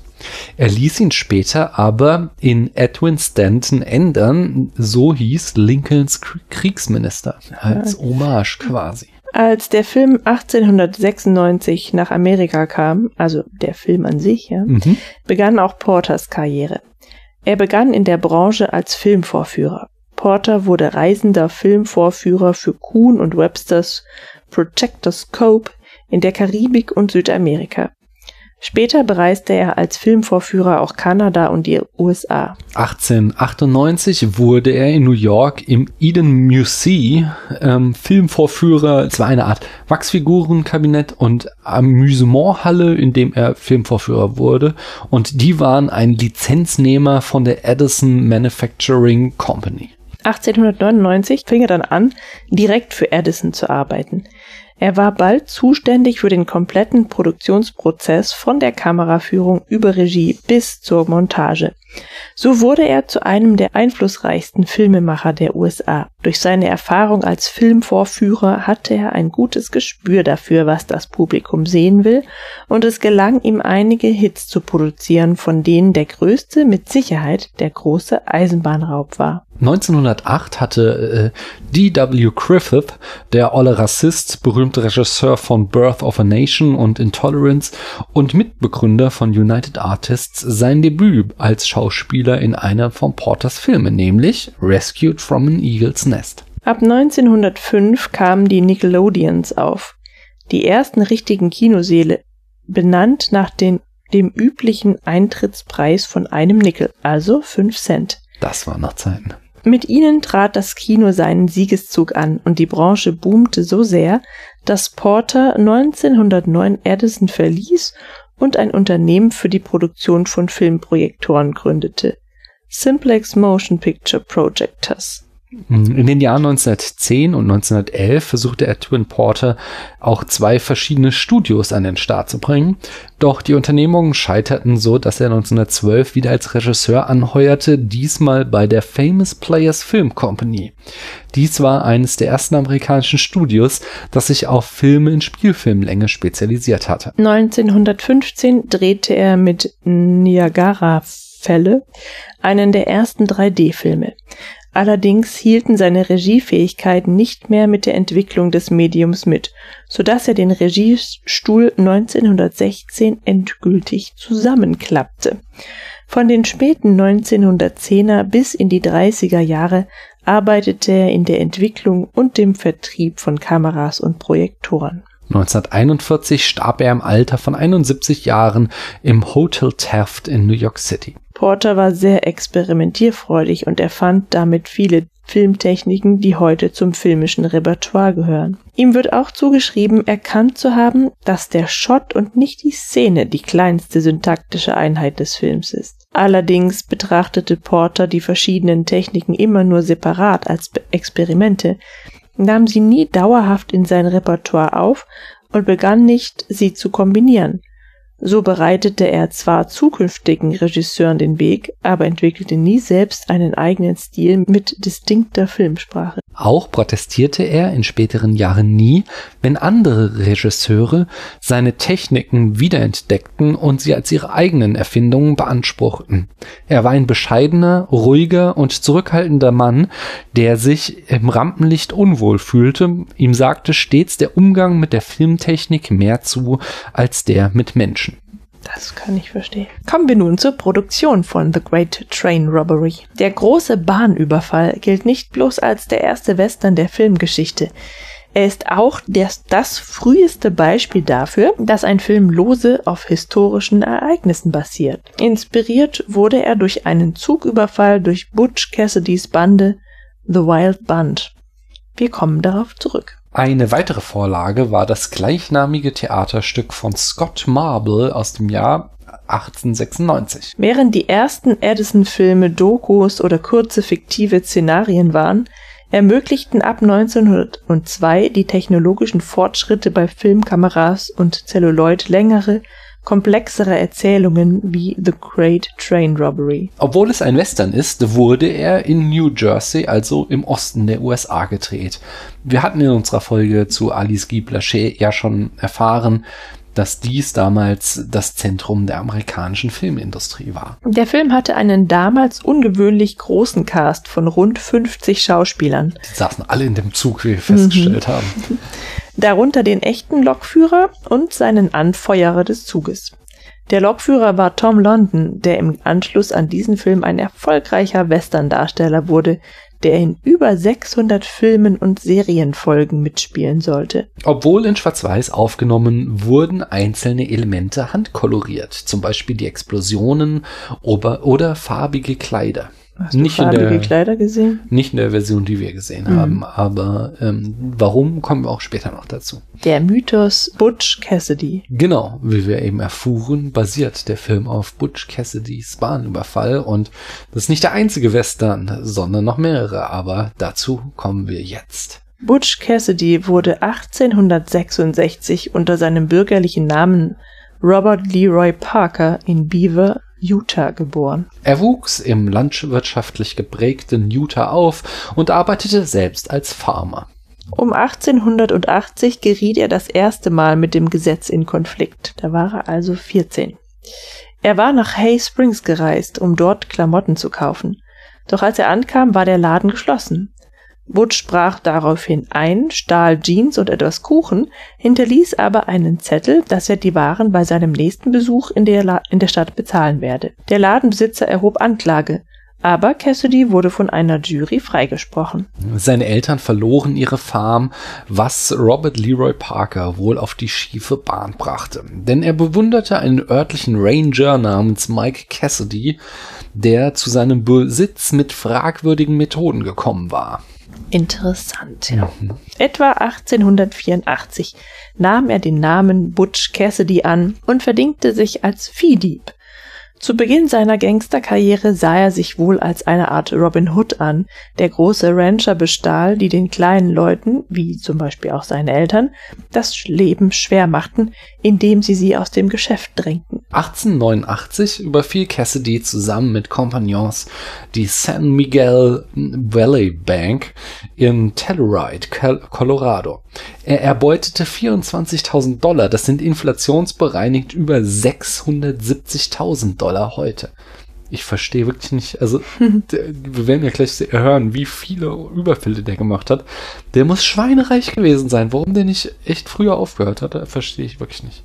[0.55, 4.71] Er ließ ihn später aber in Edwin Stanton ändern.
[4.75, 7.39] So hieß Lincolns Kr- Kriegsminister.
[7.59, 9.07] Als Hommage quasi.
[9.33, 14.97] Als der Film 1896 nach Amerika kam, also der Film an sich, ja, Mhm.
[15.25, 16.81] begann auch Porters Karriere.
[17.43, 19.87] Er begann in der Branche als Filmvorführer.
[20.15, 24.03] Porter wurde reisender Filmvorführer für Kuhn und Websters
[24.51, 25.71] Projector Scope
[26.09, 27.91] in der Karibik und Südamerika.
[28.63, 32.55] Später bereiste er als Filmvorführer auch Kanada und die USA.
[32.75, 39.05] 1898 wurde er in New York im Eden Museum ähm, Filmvorführer.
[39.05, 44.75] Es war eine Art Wachsfigurenkabinett und Amüsementhalle, in dem er Filmvorführer wurde.
[45.09, 49.89] Und die waren ein Lizenznehmer von der Edison Manufacturing Company.
[50.23, 52.13] 1899 fing er dann an,
[52.51, 54.25] direkt für Edison zu arbeiten.
[54.81, 61.07] Er war bald zuständig für den kompletten Produktionsprozess von der Kameraführung über Regie bis zur
[61.07, 61.75] Montage.
[62.33, 66.07] So wurde er zu einem der einflussreichsten Filmemacher der USA.
[66.23, 72.03] Durch seine Erfahrung als Filmvorführer hatte er ein gutes Gespür dafür, was das Publikum sehen
[72.03, 72.23] will,
[72.67, 77.69] und es gelang ihm einige Hits zu produzieren, von denen der größte mit Sicherheit der
[77.69, 79.45] große Eisenbahnraub war.
[79.61, 82.31] 1908 hatte äh, D.W.
[82.35, 82.93] Griffith,
[83.31, 87.71] der olle Rassist, berühmte Regisseur von Birth of a Nation und Intolerance
[88.11, 94.51] und Mitbegründer von United Artists, sein Debüt als Schauspieler in einer von Porters Filme, nämlich
[94.61, 96.43] Rescued from an Eagle's Nest.
[96.63, 99.95] Ab 1905 kamen die Nickelodeons auf.
[100.51, 102.23] Die ersten richtigen Kinoseele,
[102.67, 103.79] benannt nach den,
[104.11, 108.21] dem üblichen Eintrittspreis von einem Nickel, also 5 Cent.
[108.39, 109.35] Das war noch Zeiten.
[109.63, 114.21] Mit ihnen trat das Kino seinen Siegeszug an und die Branche boomte so sehr,
[114.65, 117.93] dass Porter 1909 Edison verließ
[118.37, 122.17] und ein Unternehmen für die Produktion von Filmprojektoren gründete.
[122.69, 125.27] Simplex Motion Picture Projectors.
[125.67, 129.57] In den Jahren 1910 und 1911 versuchte Edwin Porter
[129.99, 132.77] auch zwei verschiedene Studios an den Start zu bringen.
[133.19, 138.81] Doch die Unternehmungen scheiterten so, dass er 1912 wieder als Regisseur anheuerte, diesmal bei der
[138.81, 140.71] Famous Players Film Company.
[141.35, 147.13] Dies war eines der ersten amerikanischen Studios, das sich auf Filme in Spielfilmlänge spezialisiert hatte.
[147.17, 151.83] 1915 drehte er mit Niagara Fälle
[152.41, 154.13] einen der ersten 3D-Filme.
[154.73, 159.51] Allerdings hielten seine Regiefähigkeiten nicht mehr mit der Entwicklung des Mediums mit,
[159.89, 165.39] so dass er den Regiestuhl 1916 endgültig zusammenklappte.
[166.07, 169.87] Von den späten 1910er bis in die 30er Jahre
[170.23, 175.03] arbeitete er in der Entwicklung und dem Vertrieb von Kameras und Projektoren.
[175.29, 178.69] 1941 starb er im Alter von 71 Jahren
[179.01, 181.15] im Hotel Taft in New York City.
[181.41, 188.59] Porter war sehr experimentierfreudig und erfand damit viele Filmtechniken, die heute zum filmischen Repertoire gehören.
[188.75, 193.41] Ihm wird auch zugeschrieben, erkannt zu haben, dass der Shot und nicht die Szene die
[193.41, 196.05] kleinste syntaktische Einheit des Films ist.
[196.13, 201.79] Allerdings betrachtete Porter die verschiedenen Techniken immer nur separat als Experimente,
[202.37, 205.07] nahm sie nie dauerhaft in sein Repertoire auf
[205.51, 207.61] und begann nicht, sie zu kombinieren.
[208.23, 214.45] So bereitete er zwar zukünftigen Regisseuren den Weg, aber entwickelte nie selbst einen eigenen Stil
[214.47, 216.20] mit distinkter Filmsprache.
[216.33, 219.03] Auch protestierte er in späteren Jahren nie,
[219.41, 221.07] wenn andere Regisseure
[221.39, 226.29] seine Techniken wiederentdeckten und sie als ihre eigenen Erfindungen beanspruchten.
[226.67, 229.87] Er war ein bescheidener, ruhiger und zurückhaltender Mann,
[230.35, 233.05] der sich im Rampenlicht unwohl fühlte.
[233.17, 236.59] Ihm sagte stets der Umgang mit der Filmtechnik mehr zu
[236.93, 238.20] als der mit Menschen.
[238.63, 239.67] Das kann ich verstehen.
[239.89, 242.93] Kommen wir nun zur Produktion von The Great Train Robbery.
[243.19, 247.69] Der große Bahnüberfall gilt nicht bloß als der erste Western der Filmgeschichte.
[248.33, 254.51] Er ist auch das, das früheste Beispiel dafür, dass ein Film lose auf historischen Ereignissen
[254.51, 255.01] basiert.
[255.19, 259.79] Inspiriert wurde er durch einen Zugüberfall durch Butch Cassidys Bande
[260.23, 261.33] The Wild Band.
[261.97, 263.20] Wir kommen darauf zurück.
[263.33, 268.91] Eine weitere Vorlage war das gleichnamige Theaterstück von Scott Marble aus dem Jahr
[269.27, 270.53] 1896.
[270.57, 275.47] Während die ersten Edison-Filme Dokus oder kurze fiktive Szenarien waren,
[275.91, 282.61] ermöglichten ab 1902 die technologischen Fortschritte bei Filmkameras und Celluloid längere,
[283.03, 286.69] komplexere Erzählungen wie The Great Train Robbery.
[286.77, 291.45] Obwohl es ein Western ist, wurde er in New Jersey, also im Osten der USA,
[291.45, 291.99] gedreht.
[292.43, 296.25] Wir hatten in unserer Folge zu Alice Guy Blaché ja schon erfahren,
[296.73, 300.77] dass dies damals das Zentrum der amerikanischen Filmindustrie war.
[300.85, 305.93] Der Film hatte einen damals ungewöhnlich großen Cast von rund 50 Schauspielern.
[306.09, 308.11] Die saßen alle in dem Zug, wie wir festgestellt mhm.
[308.11, 308.59] haben.
[309.17, 313.11] darunter den echten Lokführer und seinen Anfeuerer des Zuges.
[313.69, 319.39] Der Lokführer war Tom London, der im Anschluss an diesen Film ein erfolgreicher Western-Darsteller wurde,
[319.83, 324.09] der in über 600 Filmen und Serienfolgen mitspielen sollte.
[324.25, 330.45] Obwohl in Schwarz-Weiß aufgenommen, wurden einzelne Elemente handkoloriert, zum Beispiel die Explosionen
[330.81, 332.69] oder, oder farbige Kleider.
[333.05, 334.61] Hast nicht du farbige in der, Kleider gesehen?
[334.69, 336.15] Nicht in der Version, die wir gesehen mhm.
[336.15, 339.41] haben, aber ähm, warum kommen wir auch später noch dazu.
[339.63, 341.63] Der Mythos Butch Cassidy.
[341.69, 346.91] Genau, wie wir eben erfuhren, basiert der Film auf Butch Cassidys Bahnüberfall und
[347.33, 352.01] das ist nicht der einzige Western, sondern noch mehrere, aber dazu kommen wir jetzt.
[352.23, 357.15] Butch Cassidy wurde 1866 unter seinem bürgerlichen Namen
[357.63, 361.29] Robert Leroy Parker in Beaver, Utah geboren.
[361.43, 367.07] Er wuchs im landwirtschaftlich geprägten Utah auf und arbeitete selbst als Farmer.
[367.57, 372.13] Um 1880 geriet er das erste Mal mit dem Gesetz in Konflikt.
[372.17, 373.57] Da war er also 14.
[374.41, 377.81] Er war nach Hay Springs gereist, um dort Klamotten zu kaufen.
[378.27, 380.33] Doch als er ankam, war der Laden geschlossen.
[380.91, 386.77] Butch sprach daraufhin ein, stahl Jeans und etwas Kuchen, hinterließ aber einen Zettel, dass er
[386.77, 390.33] die Waren bei seinem nächsten Besuch in der, La in der Stadt bezahlen werde.
[390.49, 392.23] Der Ladenbesitzer erhob Anklage,
[392.61, 395.47] aber Cassidy wurde von einer Jury freigesprochen.
[395.77, 397.71] Seine Eltern verloren ihre Farm,
[398.07, 401.83] was Robert Leroy Parker wohl auf die schiefe Bahn brachte.
[401.91, 405.99] Denn er bewunderte einen örtlichen Ranger namens Mike Cassidy,
[406.53, 410.43] der zu seinem Besitz mit fragwürdigen Methoden gekommen war.
[410.91, 412.11] Interessant, ja.
[412.19, 412.37] Mhm.
[412.57, 414.55] Etwa 1884
[414.97, 419.33] nahm er den Namen Butch Cassidy an und verdingte sich als Viehdieb.
[420.01, 424.25] Zu Beginn seiner Gangsterkarriere sah er sich wohl als eine Art Robin Hood an,
[424.57, 429.11] der große Rancher bestahl, die den kleinen Leuten, wie zum Beispiel auch seine Eltern,
[429.51, 433.43] das Leben schwer machten, indem sie sie aus dem Geschäft drängten.
[433.51, 437.25] 1889 überfiel Cassidy zusammen mit Kompagnons
[437.75, 440.53] die San Miguel Valley Bank
[440.95, 442.07] in Telluride,
[442.49, 443.23] Colorado.
[443.63, 450.49] Er erbeutete 24.000 Dollar, das sind inflationsbereinigt über 670.000 Dollar heute.
[451.11, 456.29] Ich verstehe wirklich nicht, also wir werden ja gleich hören, wie viele Überfälle der gemacht
[456.29, 456.45] hat.
[456.93, 458.53] Der muss schweinereich gewesen sein.
[458.53, 461.43] Warum der nicht echt früher aufgehört hat, verstehe ich wirklich nicht.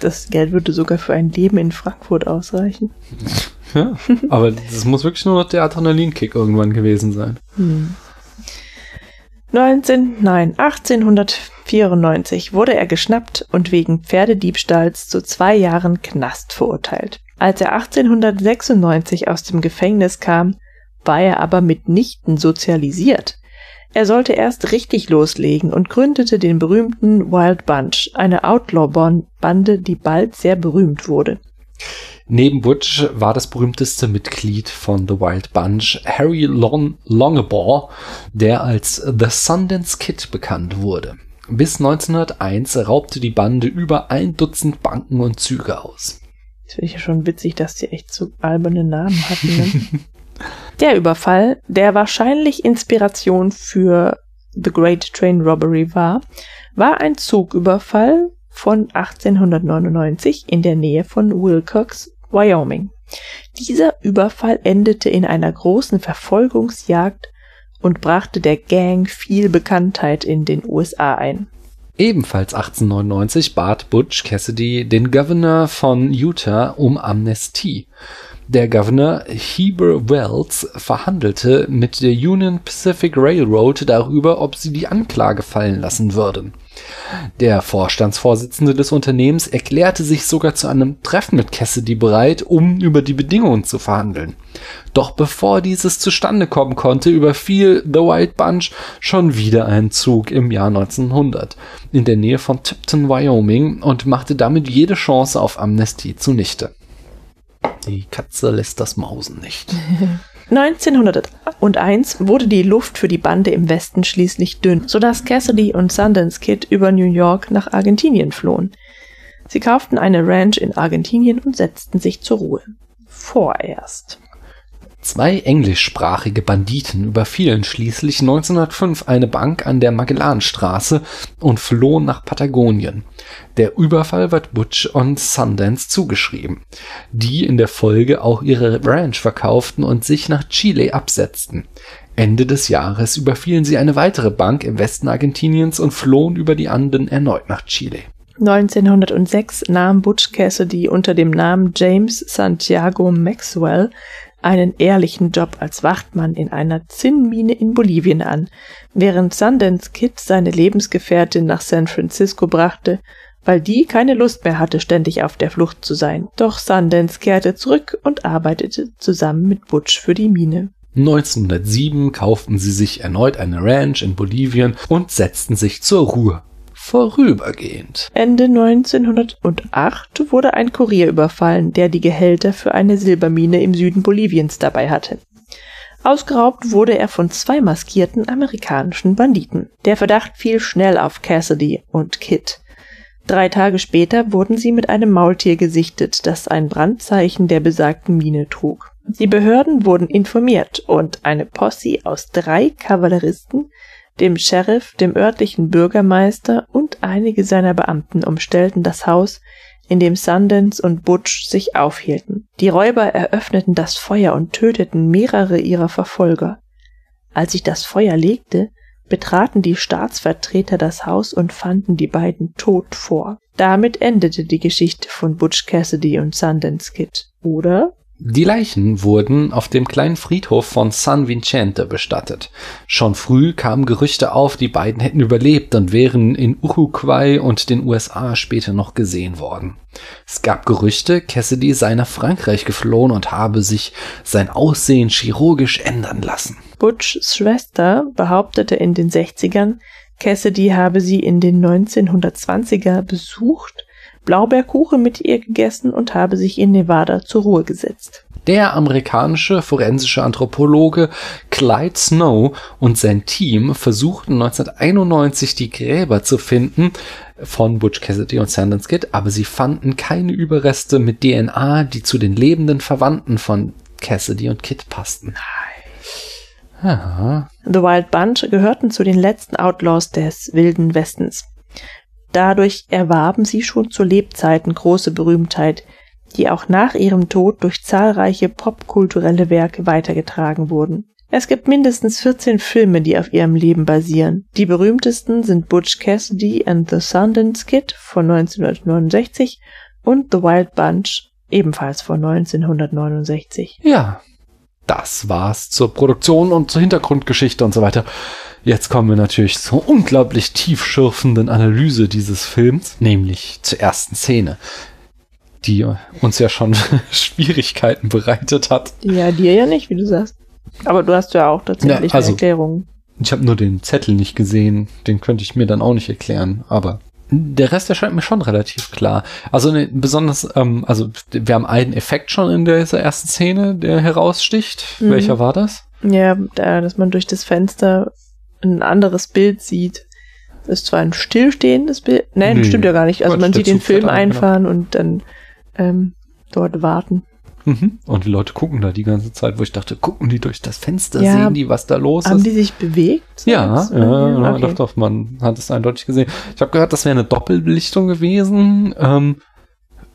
[0.00, 2.90] Das Geld würde sogar für ein Leben in Frankfurt ausreichen.
[3.74, 3.96] Ja,
[4.30, 7.38] aber das muss wirklich nur noch der Adrenalinkick irgendwann gewesen sein.
[7.56, 7.94] Hm.
[9.50, 17.20] 19, nein, 1894 wurde er geschnappt und wegen Pferdediebstahls zu zwei Jahren Knast verurteilt.
[17.38, 20.56] Als er 1896 aus dem Gefängnis kam,
[21.04, 23.38] war er aber mitnichten sozialisiert.
[23.92, 30.34] Er sollte erst richtig loslegen und gründete den berühmten Wild Bunch, eine Outlaw-Bande, die bald
[30.34, 31.38] sehr berühmt wurde.
[32.28, 37.88] Neben Butch war das berühmteste Mitglied von The Wild Bunch Harry Long Longabaugh,
[38.32, 41.16] der als The Sundance Kid bekannt wurde.
[41.48, 46.20] Bis 1901 raubte die Bande über ein Dutzend Banken und Züge aus.
[46.66, 49.56] Das finde ich ja schon witzig, dass die echt so alberne Namen hatten.
[49.56, 50.00] Ne?
[50.80, 54.18] Der Überfall, der wahrscheinlich Inspiration für
[54.52, 56.20] The Great Train Robbery war,
[56.74, 62.90] war ein Zugüberfall von 1899 in der Nähe von Wilcox, Wyoming.
[63.58, 67.28] Dieser Überfall endete in einer großen Verfolgungsjagd
[67.80, 71.48] und brachte der Gang viel Bekanntheit in den USA ein.
[71.98, 77.86] Ebenfalls 1899 bat Butch Cassidy den Governor von Utah um Amnestie.
[78.48, 85.42] Der Governor Heber Wells verhandelte mit der Union Pacific Railroad darüber, ob sie die Anklage
[85.42, 86.52] fallen lassen würden.
[87.40, 93.02] Der Vorstandsvorsitzende des Unternehmens erklärte sich sogar zu einem Treffen mit Cassidy bereit, um über
[93.02, 94.36] die Bedingungen zu verhandeln.
[94.94, 100.50] Doch bevor dieses zustande kommen konnte, überfiel The White Bunch schon wieder einen Zug im
[100.50, 101.56] Jahr 1900
[101.92, 106.74] in der Nähe von Tipton, Wyoming und machte damit jede Chance auf Amnestie zunichte.
[107.86, 109.74] Die Katze lässt das Mausen nicht.
[110.48, 116.38] 1901 wurde die Luft für die Bande im Westen schließlich dünn, sodass Cassidy und Sundance
[116.38, 118.72] Kid über New York nach Argentinien flohen.
[119.48, 122.62] Sie kauften eine Ranch in Argentinien und setzten sich zur Ruhe.
[123.08, 124.20] Vorerst.
[125.06, 131.00] Zwei englischsprachige Banditen überfielen schließlich 1905 eine Bank an der Magellanstraße
[131.38, 133.04] und flohen nach Patagonien.
[133.56, 136.62] Der Überfall wird Butch und Sundance zugeschrieben,
[137.12, 141.68] die in der Folge auch ihre Ranch verkauften und sich nach Chile absetzten.
[142.16, 146.68] Ende des Jahres überfielen sie eine weitere Bank im Westen Argentiniens und flohen über die
[146.68, 148.00] Anden erneut nach Chile.
[148.38, 153.90] 1906 nahm Butch Cassidy unter dem Namen James Santiago Maxwell
[154.46, 158.48] einen ehrlichen Job als Wachtmann in einer Zinnmine in Bolivien an,
[158.94, 163.00] während Sundance Kid seine Lebensgefährtin nach San Francisco brachte,
[163.44, 166.28] weil die keine Lust mehr hatte, ständig auf der Flucht zu sein.
[166.36, 170.70] Doch Sundance kehrte zurück und arbeitete zusammen mit Butch für die Mine.
[170.94, 176.42] 1907 kauften sie sich erneut eine Ranch in Bolivien und setzten sich zur Ruhe
[176.86, 178.10] vorübergehend.
[178.14, 184.60] Ende 1908 wurde ein Kurier überfallen, der die Gehälter für eine Silbermine im Süden Boliviens
[184.60, 185.18] dabei hatte.
[186.04, 189.68] Ausgeraubt wurde er von zwei maskierten amerikanischen Banditen.
[189.84, 192.60] Der Verdacht fiel schnell auf Cassidy und Kit.
[193.26, 198.48] Drei Tage später wurden sie mit einem Maultier gesichtet, das ein Brandzeichen der besagten Mine
[198.48, 198.92] trug.
[199.08, 203.72] Die Behörden wurden informiert und eine Posse aus drei Kavalleristen
[204.20, 209.40] dem Sheriff, dem örtlichen Bürgermeister und einige seiner Beamten umstellten das Haus,
[209.88, 212.48] in dem Sundance und Butch sich aufhielten.
[212.60, 216.60] Die Räuber eröffneten das Feuer und töteten mehrere ihrer Verfolger.
[217.32, 218.70] Als sich das Feuer legte,
[219.08, 223.38] betraten die Staatsvertreter das Haus und fanden die beiden tot vor.
[223.56, 227.92] Damit endete die Geschichte von Butch Cassidy und Sundance Kid, oder?
[228.18, 232.50] Die Leichen wurden auf dem kleinen Friedhof von San Vicente bestattet.
[232.86, 237.84] Schon früh kamen Gerüchte auf, die beiden hätten überlebt und wären in Uruguay und den
[237.84, 239.76] USA später noch gesehen worden.
[240.26, 243.92] Es gab Gerüchte, Cassidy sei nach Frankreich geflohen und habe sich
[244.24, 246.56] sein Aussehen chirurgisch ändern lassen.
[246.78, 249.74] Butchs Schwester behauptete in den 60ern,
[250.18, 253.85] Cassidy habe sie in den 1920er besucht
[254.26, 258.26] Blaubeerkuchen mit ihr gegessen und habe sich in Nevada zur Ruhe gesetzt.
[258.46, 261.08] Der amerikanische forensische Anthropologe
[261.50, 266.92] Clyde Snow und sein Team versuchten 1991 die Gräber zu finden
[267.42, 272.18] von Butch Cassidy und Sundance Kid, aber sie fanden keine Überreste mit DNA, die zu
[272.18, 275.34] den lebenden Verwandten von Cassidy und Kid passten.
[276.82, 277.48] Ja.
[277.64, 281.44] The Wild Bunch gehörten zu den letzten Outlaws des Wilden Westens.
[282.32, 285.84] Dadurch erwarben sie schon zu Lebzeiten große Berühmtheit,
[286.36, 291.12] die auch nach ihrem Tod durch zahlreiche popkulturelle Werke weitergetragen wurden.
[291.28, 294.46] Es gibt mindestens 14 Filme, die auf ihrem Leben basieren.
[294.56, 299.60] Die berühmtesten sind Butch Cassidy and the Sundance Kid von 1969
[300.04, 303.80] und The Wild Bunch ebenfalls von 1969.
[303.82, 304.20] Ja,
[304.86, 308.04] das war's zur Produktion und zur Hintergrundgeschichte und so weiter.
[308.66, 314.56] Jetzt kommen wir natürlich zur unglaublich tiefschürfenden Analyse dieses Films, nämlich zur ersten Szene,
[315.66, 315.86] die
[316.20, 316.74] uns ja schon
[317.12, 318.92] Schwierigkeiten bereitet hat.
[319.02, 320.34] Ja, dir ja nicht, wie du sagst.
[320.84, 322.88] Aber du hast ja auch tatsächlich Ja, also- eine Erklärung.
[323.20, 326.64] Ich habe nur den Zettel nicht gesehen, den könnte ich mir dann auch nicht erklären,
[326.68, 326.98] aber
[327.30, 329.22] der Rest erscheint mir schon relativ klar.
[329.52, 334.00] Also ne, besonders, ähm, also wir haben einen Effekt schon in dieser ersten Szene, der
[334.00, 334.84] heraussticht.
[334.98, 335.10] Mhm.
[335.12, 335.84] Welcher war das?
[336.02, 338.12] Ja, da, dass man durch das Fenster
[338.74, 340.06] ein anderes Bild sieht.
[340.66, 342.26] Das ist zwar ein stillstehendes Bild.
[342.34, 343.24] Nein, Nee, stimmt ja gar nicht.
[343.24, 344.12] Also Quatsch, man sieht den Film genau.
[344.12, 345.22] einfahren und dann
[345.76, 346.14] ähm,
[346.52, 347.22] dort warten.
[347.64, 347.98] Mhm.
[348.06, 350.78] Und die Leute gucken da die ganze Zeit, wo ich dachte, gucken die durch das
[350.78, 351.32] Fenster, Ja.
[351.32, 352.46] sehen die, was da los Haben ist?
[352.46, 353.44] die sich bewegt?
[353.44, 353.98] ja, ja,
[354.28, 354.60] ja okay.
[354.60, 356.28] doch, doch, man hat es eindeutig gesehen.
[356.54, 358.94] Ich habe gehört, das wäre eine Doppelbelichtung gewesen.
[358.98, 359.36] Ähm,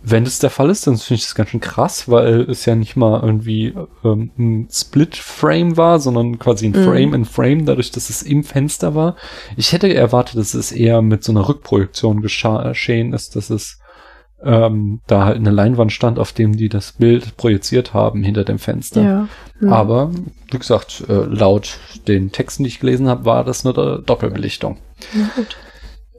[0.03, 2.75] wenn das der Fall ist, dann finde ich das ganz schön krass, weil es ja
[2.75, 3.73] nicht mal irgendwie
[4.03, 6.85] ähm, ein Split-Frame war, sondern quasi ein Mhm.
[6.85, 9.15] Frame in Frame, dadurch, dass es im Fenster war.
[9.57, 13.77] Ich hätte erwartet, dass es eher mit so einer Rückprojektion geschehen ist, dass es
[14.43, 18.57] ähm, da halt eine Leinwand stand, auf dem die das Bild projiziert haben hinter dem
[18.57, 19.03] Fenster.
[19.03, 19.27] Ja.
[19.59, 19.71] Hm.
[19.71, 20.11] Aber,
[20.49, 21.77] wie gesagt, äh, laut
[22.07, 24.77] den Texten, die ich gelesen habe, war das eine Do- Doppelbelichtung.
[25.13, 25.55] Na gut.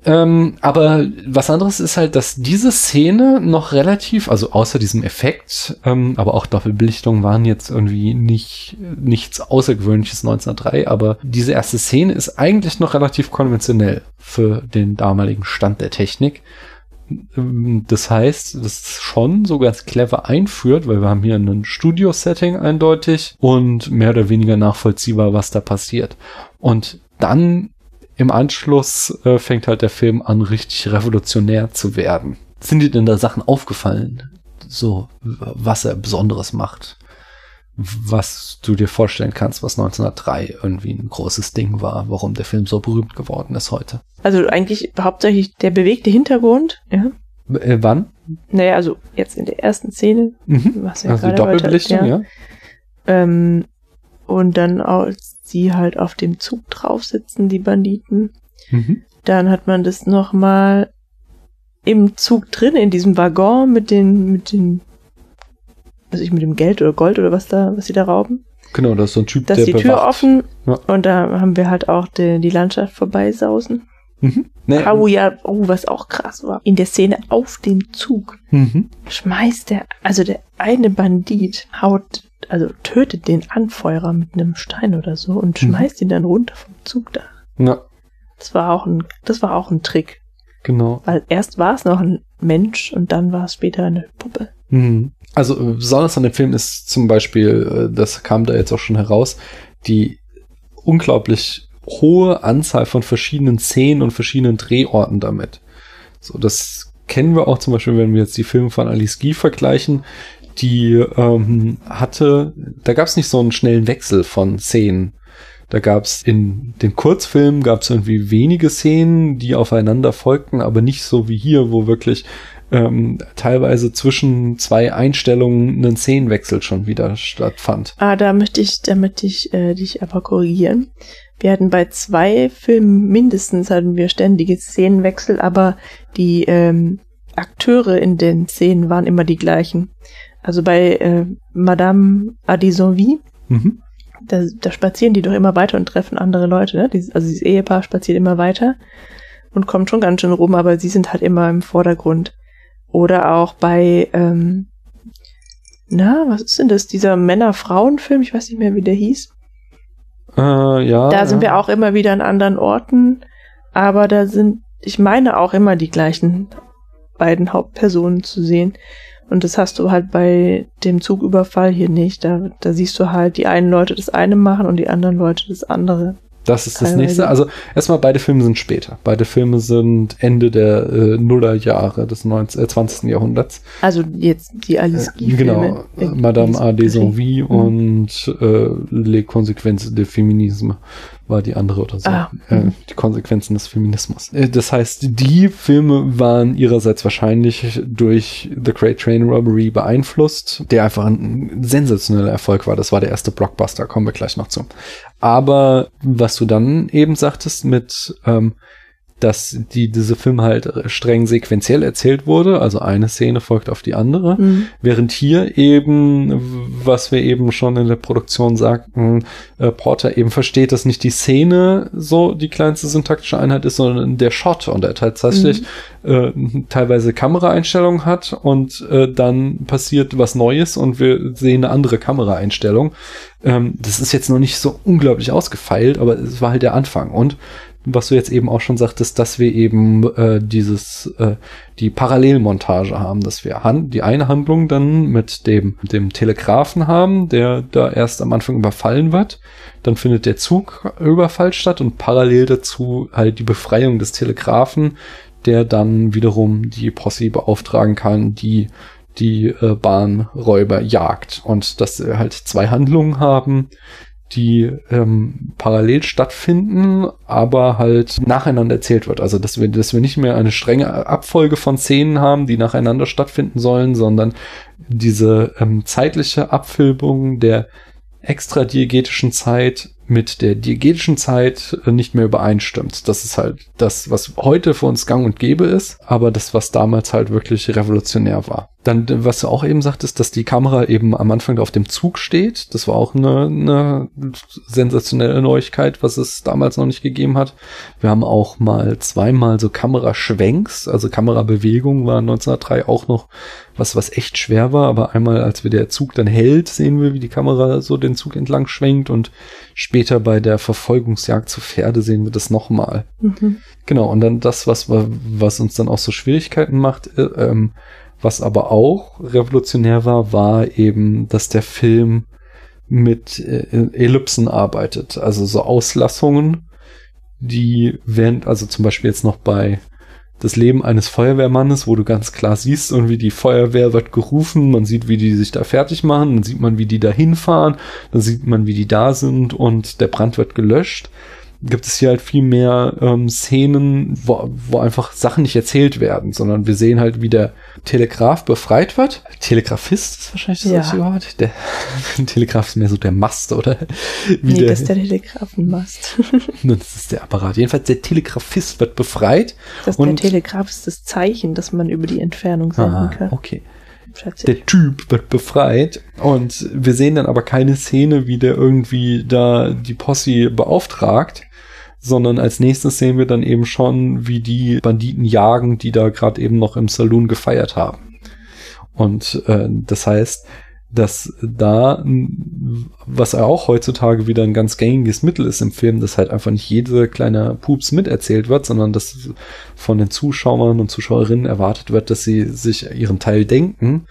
[0.05, 5.79] Ähm, aber was anderes ist halt, dass diese Szene noch relativ, also außer diesem Effekt,
[5.85, 12.15] ähm, aber auch Doppelbelichtungen waren jetzt irgendwie nicht nichts Außergewöhnliches 1903, aber diese erste Szene
[12.15, 16.43] ist eigentlich noch relativ konventionell für den damaligen Stand der Technik.
[17.37, 21.65] Ähm, Das heißt, das ist schon so ganz clever einführt, weil wir haben hier ein
[21.65, 26.17] Studio-Setting eindeutig und mehr oder weniger nachvollziehbar, was da passiert.
[26.59, 27.71] Und dann
[28.23, 32.37] im Anschluss äh, fängt halt der Film an, richtig revolutionär zu werden.
[32.61, 34.23] Sind dir denn da Sachen aufgefallen?
[34.69, 36.97] So, was er Besonderes macht?
[37.77, 42.67] Was du dir vorstellen kannst, was 1903 irgendwie ein großes Ding war, warum der Film
[42.67, 44.01] so berühmt geworden ist heute.
[44.23, 46.83] Also eigentlich hauptsächlich der bewegte Hintergrund.
[46.91, 47.07] Ja.
[47.59, 48.11] Äh, wann?
[48.51, 50.73] Naja, also jetzt in der ersten Szene, Mhm.
[50.83, 52.21] was ja Also die Doppelbelichtung, ja.
[53.07, 53.65] Ähm,
[54.27, 58.31] und dann, als sie halt auf dem Zug drauf sitzen, die Banditen,
[58.71, 59.03] Mhm.
[59.25, 60.91] dann hat man das nochmal
[61.85, 64.81] im Zug drin, in diesem Waggon mit den, mit den,
[66.11, 68.45] was ich, mit dem Geld oder Gold oder was da, was sie da rauben.
[68.73, 70.09] Genau, da ist so ein Typ, Da der ist die Tür bewacht.
[70.09, 70.79] offen Ja.
[70.87, 73.83] und da haben wir halt auch die, die Landschaft vorbeisausen.
[74.23, 74.47] Mhm.
[74.67, 76.61] Nee, ja, oh, was auch krass war.
[76.65, 78.89] In der Szene auf dem Zug mhm.
[79.09, 85.17] schmeißt der, also der eine Bandit haut, also tötet den Anfeuerer mit einem Stein oder
[85.17, 85.67] so und Mhm.
[85.69, 87.29] schmeißt ihn dann runter vom Zugdach.
[87.59, 87.83] Ja,
[88.39, 90.21] Das war auch ein, das war auch ein Trick.
[90.63, 91.03] genau.
[91.05, 94.49] Weil erst war es noch ein Mensch und dann war es später eine Puppe.
[94.71, 95.11] Mhm.
[95.35, 98.79] Also äh, besonders an dem Film ist zum Beispiel, äh, das kam da jetzt auch
[98.79, 99.37] schon heraus,
[99.89, 100.19] die
[100.85, 105.61] unglaublich hohe Anzahl von verschiedenen Szenen und verschiedenen Drehorten damit.
[106.21, 109.35] So, das kennen wir auch zum Beispiel, wenn wir jetzt die Filme von Alice Guy
[109.35, 110.05] vergleichen.
[110.59, 112.53] Die ähm, hatte,
[112.85, 115.15] da gab es nicht so einen schnellen Wechsel von Szenen.
[115.71, 120.83] Da gab es in den Kurzfilmen gab es irgendwie wenige Szenen, die aufeinander folgten, aber
[120.83, 122.27] nicht so wie hier, wo wirklich
[122.71, 127.95] ähm, teilweise zwischen zwei Einstellungen ein Szenenwechsel schon wieder stattfand.
[127.97, 130.91] Ah, da möchte ich, da möchte ich äh, dich aber korrigieren.
[131.43, 135.77] Wir hatten bei zwei Filmen mindestens hatten wir ständige Szenenwechsel, aber
[136.17, 137.01] die ähm,
[137.35, 139.91] Akteure in den Szenen waren immer die gleichen.
[140.41, 143.19] Also bei äh, Madame Adisonville,
[143.49, 143.83] Mhm.
[144.27, 146.89] da, da spazieren die doch immer weiter und treffen andere Leute, ne?
[146.89, 148.77] Dieses, also dieses Ehepaar spaziert immer weiter
[149.51, 152.35] und kommt schon ganz schön rum, aber sie sind halt immer im Vordergrund.
[152.87, 154.69] Oder auch bei, ähm,
[155.89, 156.87] na, was ist denn das?
[156.87, 159.31] Dieser Männer-Frauen-Film, ich weiß nicht mehr, wie der hieß.
[160.37, 161.09] Äh, ja.
[161.11, 163.25] Da sind wir auch immer wieder an anderen Orten,
[163.73, 166.49] aber da sind, ich meine auch immer die gleichen
[167.19, 168.75] beiden Hauptpersonen zu sehen.
[169.31, 172.25] Und das hast du halt bei dem Zugüberfall hier nicht.
[172.25, 175.45] Da, da siehst du halt die einen Leute das eine machen und die anderen Leute
[175.49, 176.17] das andere.
[176.45, 177.29] Das ist das nächste.
[177.29, 178.99] Also erstmal, beide Filme sind später.
[179.05, 183.11] Beide Filme sind Ende der äh, Nullerjahre des 19, äh, 20.
[183.11, 183.63] Jahrhunderts.
[183.81, 186.73] Also jetzt die Alice äh, Genau, äh, Madame A.
[186.73, 187.49] Desenvie mhm.
[187.49, 190.79] und äh, Les Consequences de Feminisme
[191.29, 192.11] war die andere oder so.
[192.11, 192.31] Ah.
[192.49, 194.33] Äh, die Konsequenzen des Feminismus.
[194.33, 200.85] Äh, das heißt, die Filme waren ihrerseits wahrscheinlich durch The Great Train Robbery beeinflusst, der
[200.85, 202.77] einfach ein sensationeller Erfolg war.
[202.77, 204.67] Das war der erste Blockbuster, kommen wir gleich noch zu.
[205.21, 208.55] Aber was du dann eben sagtest mit ähm,
[209.23, 213.95] dass die, diese Film halt streng sequenziell erzählt wurde, also eine Szene folgt auf die
[213.95, 214.67] andere, mhm.
[214.81, 219.25] während hier eben, was wir eben schon in der Produktion sagten,
[219.59, 224.17] äh, Porter eben versteht, dass nicht die Szene so die kleinste syntaktische Einheit ist, sondern
[224.19, 225.63] der Shot und er tatsächlich
[226.03, 226.11] mhm.
[226.11, 231.99] äh, teilweise Kameraeinstellungen hat und äh, dann passiert was Neues und wir sehen eine andere
[231.99, 232.93] Kameraeinstellung.
[233.45, 237.11] Ähm, das ist jetzt noch nicht so unglaublich ausgefeilt, aber es war halt der Anfang
[237.11, 237.37] und
[237.85, 241.37] was du jetzt eben auch schon sagtest, dass wir eben äh, dieses äh,
[241.79, 247.29] die Parallelmontage haben, dass wir Hand, die eine Handlung dann mit dem dem Telegrafen haben,
[247.29, 249.41] der da erst am Anfang überfallen wird,
[249.83, 254.97] dann findet der Zugüberfall statt und parallel dazu halt die Befreiung des Telegrafen,
[255.45, 258.69] der dann wiederum die Posse beauftragen kann, die
[259.19, 261.43] die äh, Bahnräuber jagt.
[261.45, 263.69] Und dass wir halt zwei Handlungen haben,
[264.35, 269.21] die ähm, parallel stattfinden, aber halt nacheinander erzählt wird.
[269.21, 273.07] Also dass wir, dass wir nicht mehr eine strenge Abfolge von Szenen haben, die nacheinander
[273.07, 274.35] stattfinden sollen, sondern
[274.89, 277.69] diese ähm, zeitliche Abfilmung der
[278.23, 283.09] extradiegetischen Zeit mit der diegetischen Zeit äh, nicht mehr übereinstimmt.
[283.09, 286.71] Das ist halt das, was heute für uns gang und gäbe ist, aber das, was
[286.71, 288.69] damals halt wirklich revolutionär war.
[288.85, 292.19] Dann, was du auch eben sagtest, dass die Kamera eben am Anfang auf dem Zug
[292.19, 292.75] steht.
[292.75, 294.09] Das war auch eine, eine
[294.67, 297.55] sensationelle Neuigkeit, was es damals noch nicht gegeben hat.
[298.01, 303.29] Wir haben auch mal zweimal so Kameraschwenks, also Kamerabewegung war 1903 auch noch
[303.77, 304.89] was, was echt schwer war.
[304.89, 308.17] Aber einmal, als wir der Zug dann hält, sehen wir, wie die Kamera so den
[308.17, 309.31] Zug entlang schwenkt und
[309.93, 313.05] später bei der Verfolgungsjagd zu Pferde sehen wir das nochmal.
[313.21, 313.59] Mhm.
[313.85, 314.11] Genau.
[314.11, 317.73] Und dann das, was, was uns dann auch so Schwierigkeiten macht, äh, ähm,
[318.23, 322.25] was aber auch revolutionär war, war eben, dass der Film
[322.89, 325.19] mit äh, Ellipsen arbeitet.
[325.19, 326.71] Also so Auslassungen,
[327.39, 329.79] die während, also zum Beispiel jetzt noch bei
[330.43, 334.85] das Leben eines Feuerwehrmannes, wo du ganz klar siehst, irgendwie die Feuerwehr wird gerufen, man
[334.85, 337.77] sieht, wie die sich da fertig machen, dann sieht man, wie die da hinfahren,
[338.11, 339.55] dann sieht man, wie die da sind.
[339.55, 341.11] Und der Brand wird gelöscht
[341.63, 346.33] gibt es hier halt viel mehr ähm, Szenen, wo, wo einfach Sachen nicht erzählt werden,
[346.33, 347.53] sondern wir sehen halt, wie der
[347.85, 349.23] Telegraph befreit wird.
[349.41, 350.81] Telegrafist ist wahrscheinlich das ja.
[350.81, 351.41] richtige Wort.
[351.41, 351.51] Der
[352.27, 353.79] Telegraph ist mehr so der Mast, oder?
[354.43, 356.19] Wie nee, der, das ist der Telegrafenmast.
[356.65, 357.57] das ist der Apparat.
[357.57, 359.55] Jedenfalls der Telegrafist wird befreit.
[359.85, 363.33] Das und der Telegraph ist das Zeichen, dass man über die Entfernung senden ah, kann.
[363.33, 363.63] Okay.
[364.47, 369.71] Der Typ wird befreit und wir sehen dann aber keine Szene, wie der irgendwie da
[369.71, 371.45] die Posse beauftragt,
[372.03, 376.43] sondern als nächstes sehen wir dann eben schon, wie die Banditen jagen, die da gerade
[376.43, 378.19] eben noch im Saloon gefeiert haben.
[378.93, 380.47] Und äh, das heißt,
[380.91, 382.05] dass da,
[383.07, 386.69] was auch heutzutage wieder ein ganz gängiges Mittel ist im Film, dass halt einfach nicht
[386.69, 389.31] jede kleine Pups miterzählt wird, sondern dass
[389.75, 394.07] von den Zuschauern und Zuschauerinnen erwartet wird, dass sie sich ihren Teil denken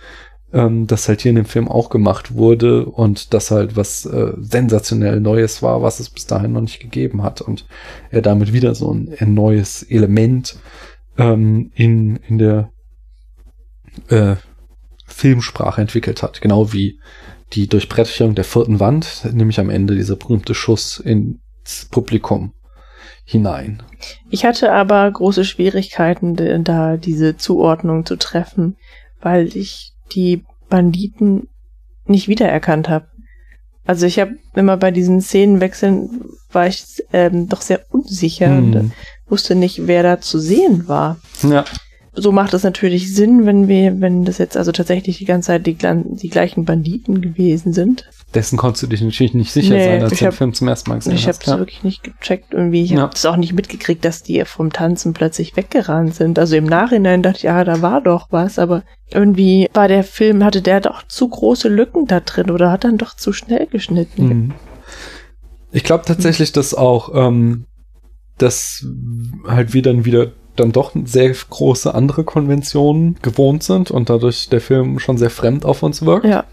[0.54, 4.34] ähm, das halt hier in dem Film auch gemacht wurde und das halt was äh,
[4.40, 7.66] sensationell Neues war, was es bis dahin noch nicht gegeben hat und
[8.10, 10.58] er damit wieder so ein, ein neues Element
[11.18, 12.72] ähm, in, in der
[14.10, 14.36] äh,
[15.06, 17.00] Filmsprache entwickelt hat, genau wie
[17.54, 22.54] die Durchbrechung der vierten Wand, nämlich am Ende dieser berühmte Schuss ins Publikum
[23.26, 23.84] hinein.
[24.30, 28.78] Ich hatte aber große Schwierigkeiten, da diese Zuordnung zu treffen,
[29.22, 31.48] weil ich die Banditen
[32.06, 33.08] nicht wiedererkannt habe.
[33.86, 36.84] Also ich habe immer bei diesen Szenenwechseln war ich
[37.14, 38.76] ähm, doch sehr unsicher hm.
[38.76, 38.92] und
[39.28, 41.18] wusste nicht, wer da zu sehen war.
[41.44, 41.66] Ja
[42.14, 45.66] so macht es natürlich Sinn, wenn wir, wenn das jetzt also tatsächlich die ganze Zeit
[45.66, 48.10] die, die gleichen Banditen gewesen sind.
[48.34, 50.90] Dessen konntest du dich natürlich nicht sicher nee, sein, als du den Film zum ersten
[50.90, 51.42] Mal gesehen ich hast.
[51.42, 52.82] Ich habe es wirklich nicht gecheckt irgendwie.
[52.84, 53.02] Ich ja.
[53.02, 56.40] habe es auch nicht mitgekriegt, dass die vom Tanzen plötzlich weggerannt sind.
[56.40, 60.46] Also im Nachhinein dachte ich, ja, da war doch was, aber irgendwie war der Film,
[60.46, 64.26] hatte der doch zu große Lücken da drin oder hat dann doch zu schnell geschnitten.
[64.26, 64.54] Mhm.
[65.74, 67.66] Ich glaube tatsächlich, dass auch ähm,
[68.38, 68.86] das
[69.46, 74.62] halt wieder dann wieder dann doch sehr große andere Konventionen gewohnt sind und dadurch der
[74.62, 76.26] Film schon sehr fremd auf uns wirkt.
[76.26, 76.46] Ja.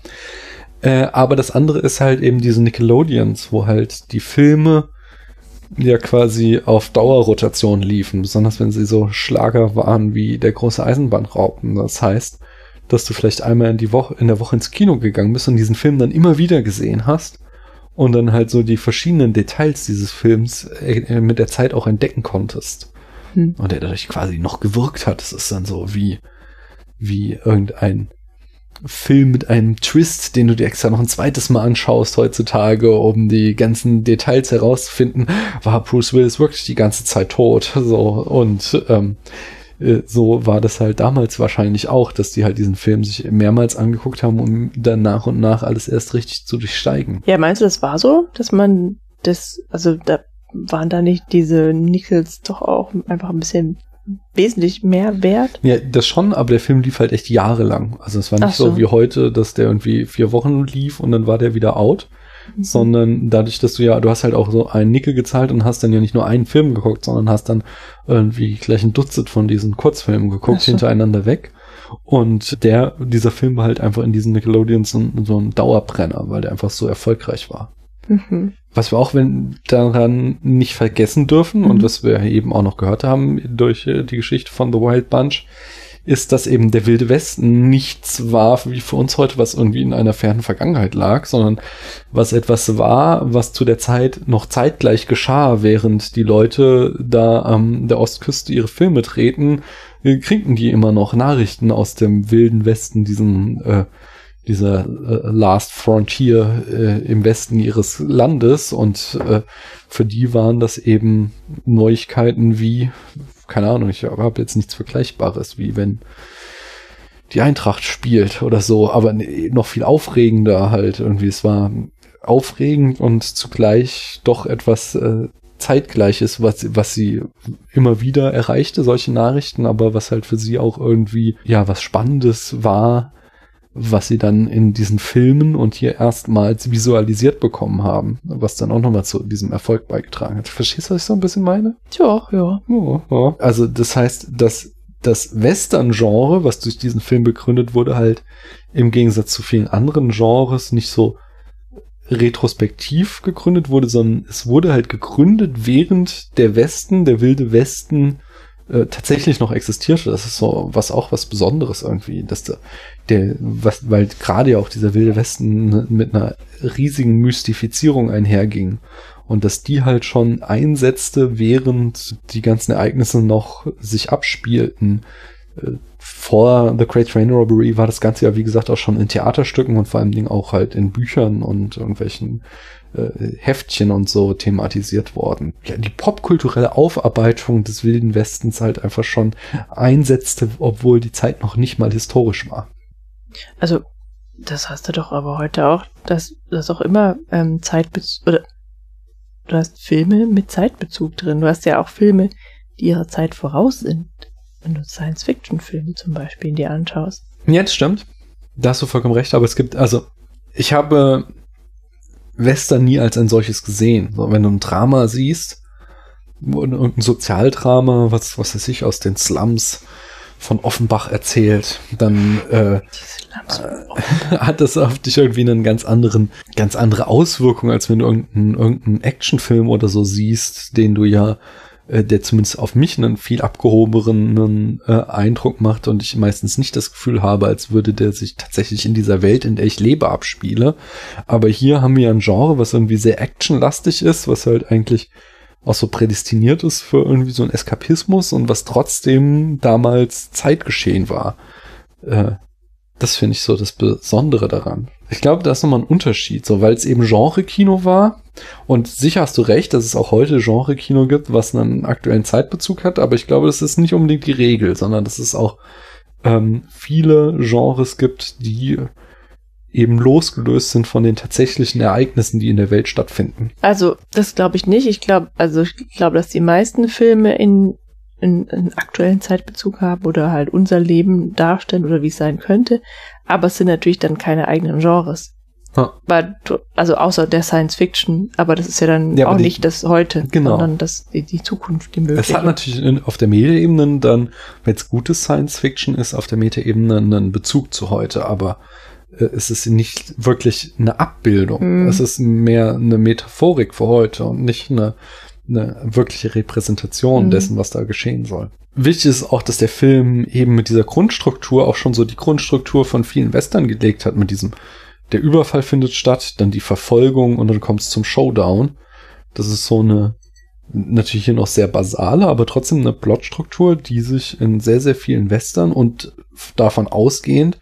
[0.81, 4.89] Äh, aber das andere ist halt eben diese Nickelodeons, wo halt die Filme
[5.77, 11.75] ja quasi auf Dauerrotation liefen, besonders wenn sie so Schlager waren wie der große Eisenbahnraupen.
[11.75, 12.41] Das heißt,
[12.89, 15.57] dass du vielleicht einmal in die Woche, in der Woche ins Kino gegangen bist und
[15.57, 17.41] diesen Film dann immer wieder gesehen hast
[17.95, 22.23] und dann halt so die verschiedenen Details dieses Films äh, mit der Zeit auch entdecken
[22.23, 22.93] konntest.
[23.35, 23.57] Hm.
[23.59, 25.21] Und der dadurch quasi noch gewirkt hat.
[25.21, 26.19] Es ist dann so wie,
[26.99, 28.09] wie irgendein
[28.85, 33.29] Film mit einem Twist, den du dir extra noch ein zweites Mal anschaust heutzutage, um
[33.29, 35.27] die ganzen Details herauszufinden,
[35.63, 37.73] war Bruce Willis wirklich die ganze Zeit tot.
[37.75, 39.17] So, und ähm,
[39.81, 43.77] äh, so war das halt damals wahrscheinlich auch, dass die halt diesen Film sich mehrmals
[43.77, 47.23] angeguckt haben, um dann nach und nach alles erst richtig zu durchsteigen.
[47.27, 50.21] Ja, meinst du, das war so, dass man das, also da
[50.53, 53.79] waren da nicht diese Nickels doch auch einfach ein bisschen
[54.35, 55.61] wesentlich mehr wert?
[55.63, 57.99] Ja, das schon, aber der Film lief halt echt jahrelang.
[58.01, 58.71] Also es war nicht so.
[58.71, 62.09] so wie heute, dass der irgendwie vier Wochen lief und dann war der wieder out.
[62.57, 62.63] Mhm.
[62.65, 65.83] sondern dadurch, dass du ja, du hast halt auch so einen Nickel gezahlt und hast
[65.85, 67.63] dann ja nicht nur einen Film geguckt, sondern hast dann
[68.07, 70.73] irgendwie gleich ein Dutzend von diesen Kurzfilmen geguckt, so.
[70.73, 71.53] hintereinander weg.
[72.05, 76.25] Und der, dieser Film war halt einfach in diesen Nickelodeons so, ein- so ein Dauerbrenner,
[76.29, 77.75] weil der einfach so erfolgreich war.
[78.09, 78.55] Mhm.
[78.75, 81.83] Was wir auch wenn, daran nicht vergessen dürfen und Mhm.
[81.83, 85.47] was wir eben auch noch gehört haben durch äh, die Geschichte von The Wild Bunch,
[86.09, 89.93] ist, dass eben der Wilde Westen nichts war wie für uns heute, was irgendwie in
[89.93, 91.61] einer fernen Vergangenheit lag, sondern
[92.13, 97.89] was etwas war, was zu der Zeit noch zeitgleich geschah, während die Leute da am
[97.89, 99.61] der Ostküste ihre Filme treten,
[100.03, 103.85] äh, kriegen die immer noch Nachrichten aus dem Wilden Westen, diesen äh,
[104.49, 109.43] dieser äh, Last Frontier äh, im Westen ihres Landes und äh,
[109.89, 111.33] für die waren das eben
[111.65, 112.91] Neuigkeiten wie,
[113.47, 116.01] keine Ahnung, ich habe jetzt nichts Vergleichbares, wie wenn
[117.33, 121.27] die Eintracht spielt oder so, aber noch viel aufregender halt irgendwie.
[121.27, 121.71] Es war
[122.23, 125.29] aufregend und zugleich doch etwas äh,
[125.59, 127.23] zeitgleiches, was, was sie
[127.73, 132.63] immer wieder erreichte, solche Nachrichten, aber was halt für sie auch irgendwie, ja, was Spannendes
[132.63, 133.13] war,
[133.81, 138.81] was sie dann in diesen Filmen und hier erstmals visualisiert bekommen haben, was dann auch
[138.81, 140.49] nochmal zu diesem Erfolg beigetragen hat.
[140.49, 141.77] Verstehst du, was ich so ein bisschen meine?
[141.91, 142.61] Tja, ja.
[142.67, 143.37] Ja, ja.
[143.39, 144.73] Also das heißt, dass
[145.03, 148.25] das Western-Genre, was durch diesen Film begründet wurde, halt
[148.73, 151.17] im Gegensatz zu vielen anderen Genres nicht so
[152.11, 158.21] retrospektiv gegründet wurde, sondern es wurde halt gegründet, während der Westen, der wilde Westen,
[158.69, 160.11] äh, tatsächlich noch existierte.
[160.11, 162.59] Das ist so was auch was Besonderes irgendwie, dass der,
[163.09, 168.79] der was, weil gerade ja auch dieser wilde Westen mit einer riesigen Mystifizierung einherging
[169.27, 175.03] und dass die halt schon einsetzte, während die ganzen Ereignisse noch sich abspielten.
[175.99, 179.77] Vor The Great Train Robbery war das Ganze ja, wie gesagt, auch schon in Theaterstücken
[179.77, 182.43] und vor allen Dingen auch halt in Büchern und irgendwelchen
[182.95, 185.55] äh, Heftchen und so thematisiert worden.
[185.65, 189.35] Ja, die popkulturelle Aufarbeitung des Wilden Westens halt einfach schon
[189.69, 192.69] einsetzte, obwohl die Zeit noch nicht mal historisch war.
[193.59, 193.81] Also,
[194.39, 198.45] das hast du doch aber heute auch, dass das auch immer ähm, Zeitbezug, oder
[199.49, 201.41] du hast Filme mit Zeitbezug drin.
[201.41, 202.31] Du hast ja auch Filme,
[202.79, 204.09] die ihrer Zeit voraus sind.
[204.63, 207.23] Wenn du Science-Fiction-Filme zum Beispiel dir anschaust.
[207.47, 208.07] Ja, das stimmt.
[208.57, 210.07] Da hast du vollkommen recht, aber es gibt, also,
[210.53, 211.29] ich habe
[212.37, 214.13] Western nie als ein solches gesehen.
[214.15, 215.63] So, wenn du ein Drama siehst,
[216.41, 219.85] und ein Sozialdrama, was, was weiß ich, aus den Slums
[220.39, 222.81] von Offenbach erzählt, dann äh,
[224.31, 228.55] hat das auf dich irgendwie einen ganz anderen, ganz andere Auswirkung, als wenn du irgendeinen,
[228.55, 231.39] irgendeinen Actionfilm oder so siehst, den du ja,
[231.89, 236.77] äh, der zumindest auf mich einen viel abgehobenen äh, Eindruck macht und ich meistens nicht
[236.77, 240.11] das Gefühl habe, als würde der sich tatsächlich in dieser Welt, in der ich lebe,
[240.11, 240.75] abspiele.
[241.27, 245.11] Aber hier haben wir ein Genre, was irgendwie sehr actionlastig ist, was halt eigentlich
[245.65, 251.37] auch so prädestiniert ist für irgendwie so einen Eskapismus und was trotzdem damals Zeitgeschehen war.
[252.07, 252.33] Äh,
[252.99, 254.89] das finde ich so das Besondere daran.
[255.11, 258.23] Ich glaube, da ist nochmal ein Unterschied, so weil es eben Genre-Kino war.
[258.67, 262.85] Und sicher hast du recht, dass es auch heute Genre-Kino gibt, was einen aktuellen Zeitbezug
[262.85, 265.59] hat, aber ich glaube, das ist nicht unbedingt die Regel, sondern dass es auch
[266.25, 268.79] ähm, viele Genres gibt, die
[269.71, 273.53] eben losgelöst sind von den tatsächlichen Ereignissen, die in der Welt stattfinden.
[273.61, 274.87] Also, das glaube ich nicht.
[274.87, 277.77] Ich glaube, also ich glaube, dass die meisten Filme in,
[278.21, 282.81] in einen aktuellen Zeitbezug haben oder halt unser Leben darstellen oder wie es sein könnte.
[283.27, 285.35] Aber es sind natürlich dann keine eigenen Genres.
[286.45, 289.65] Du- also außer der Science Fiction, aber das ist ja dann Ja, auch die- nicht
[289.65, 290.51] das heute, Genau.
[290.51, 292.21] sondern das, die, die Zukunft, die mögliche.
[292.33, 294.31] Es hat natürlich auf der Metaebene dann,
[294.65, 298.59] wenn es gutes Science Fiction ist, auf der Metaebene einen Bezug zu heute, aber
[299.17, 301.83] äh, es ist nicht wirklich eine Abbildung.
[301.83, 301.89] Mhm.
[301.89, 304.95] Es ist mehr eine Metaphorik für heute und nicht eine,
[305.49, 307.31] eine wirkliche Repräsentation Mhm.
[307.31, 308.51] dessen, was da geschehen soll.
[308.75, 312.85] Wichtig ist auch, dass der Film eben mit dieser Grundstruktur auch schon so die Grundstruktur
[312.85, 314.53] von vielen Western gelegt hat, mit diesem,
[315.13, 318.77] der Überfall findet statt, dann die Verfolgung und dann kommt es zum Showdown.
[319.35, 320.15] Das ist so eine,
[320.73, 325.31] natürlich hier noch sehr basale, aber trotzdem eine Plotstruktur, die sich in sehr, sehr vielen
[325.31, 326.13] Western und
[326.57, 327.59] davon ausgehend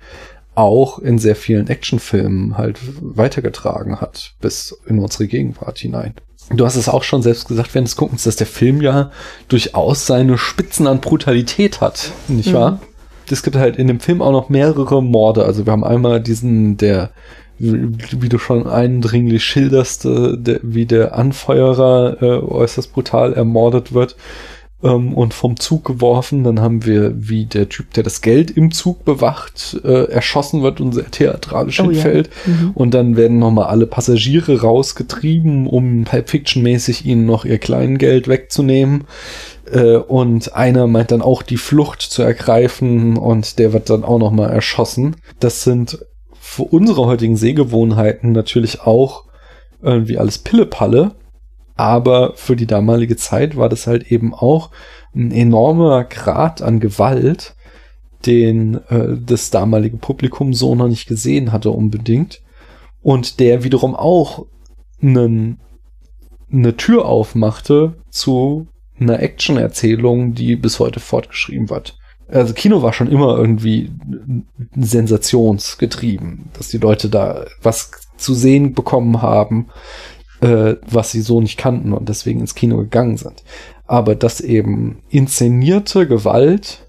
[0.55, 6.14] auch in sehr vielen Actionfilmen halt weitergetragen hat, bis in unsere Gegenwart hinein.
[6.51, 9.11] Du hast es auch schon selbst gesagt während des Guckens, dass der Film ja
[9.49, 12.55] durchaus seine Spitzen an Brutalität hat, nicht Mhm.
[12.55, 12.80] wahr?
[13.28, 15.44] Es gibt halt in dem Film auch noch mehrere Morde.
[15.44, 17.11] Also wir haben einmal diesen, der,
[17.59, 24.14] wie du schon eindringlich schilderst, äh, der, wie der Anfeuerer äh, äußerst brutal ermordet wird
[24.83, 26.45] ähm, und vom Zug geworfen.
[26.45, 30.81] Dann haben wir, wie der Typ, der das Geld im Zug bewacht, äh, erschossen wird
[30.81, 31.91] und sehr theatralisch Oh ja.
[31.91, 32.31] hinfällt.
[32.47, 32.70] Mhm.
[32.74, 39.05] Und dann werden nochmal alle Passagiere rausgetrieben, um Pulp Fiction-mäßig ihnen noch ihr Kleingeld wegzunehmen.
[39.70, 44.18] Äh, und einer meint dann auch die Flucht zu ergreifen und der wird dann auch
[44.18, 45.16] nochmal erschossen.
[45.41, 45.99] Das sind
[46.39, 49.24] für unsere heutigen Sehgewohnheiten natürlich auch
[49.83, 51.12] irgendwie alles Pillepalle.
[51.77, 54.70] Aber für die damalige Zeit war das halt eben auch
[55.14, 57.55] ein enormer Grad an Gewalt,
[58.24, 62.43] den äh, das damalige Publikum so noch nicht gesehen hatte unbedingt.
[63.03, 64.47] Und der wiederum auch
[65.03, 65.61] einen,
[66.51, 68.66] eine Tür aufmachte zu
[68.99, 71.99] einer Action-Erzählung, die bis heute fortgeschrieben wird.
[72.29, 73.93] Also Kino war schon immer irgendwie
[74.74, 79.66] sensationsgetrieben, dass die Leute da was zu sehen bekommen haben,
[80.41, 83.43] äh, was sie so nicht kannten und deswegen ins Kino gegangen sind.
[83.87, 86.89] Aber dass eben inszenierte Gewalt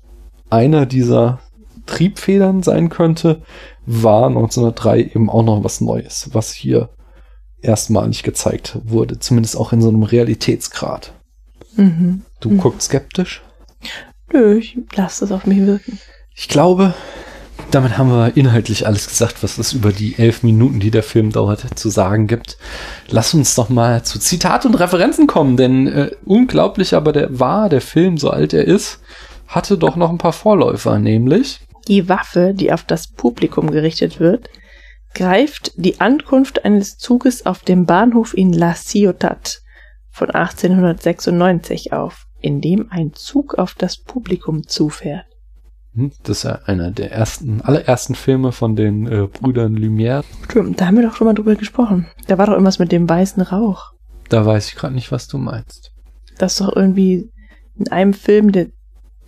[0.49, 1.39] einer dieser
[1.85, 3.41] Triebfedern sein könnte,
[3.85, 6.89] war 1903 eben auch noch was Neues, was hier
[7.61, 11.13] erstmalig gezeigt wurde, zumindest auch in so einem Realitätsgrad.
[11.75, 12.23] Mhm.
[12.39, 12.57] Du Mhm.
[12.57, 13.43] guckst skeptisch?
[14.33, 15.99] Nö, ich lasse das auf mich wirken.
[16.35, 16.93] Ich glaube,
[17.71, 21.31] damit haben wir inhaltlich alles gesagt, was es über die elf Minuten, die der Film
[21.31, 22.57] dauert, zu sagen gibt.
[23.09, 27.69] Lass uns doch mal zu Zitat und Referenzen kommen, denn äh, unglaublich aber der war,
[27.69, 29.01] der Film, so alt er ist,
[29.47, 34.49] hatte doch noch ein paar Vorläufer, nämlich Die Waffe, die auf das Publikum gerichtet wird,
[35.13, 39.61] greift die Ankunft eines Zuges auf dem Bahnhof in La Ciotat
[40.09, 45.25] von 1896 auf, in dem ein Zug auf das Publikum zufährt.
[45.97, 50.23] Hm, das ist ja einer der ersten, allerersten Filme von den äh, Brüdern Lumière.
[50.47, 52.05] Stimmt, da haben wir doch schon mal drüber gesprochen.
[52.27, 53.93] Da war doch irgendwas mit dem weißen Rauch.
[54.29, 55.91] Da weiß ich gerade nicht, was du meinst.
[56.37, 57.31] Das ist doch irgendwie
[57.79, 58.67] in einem Film der,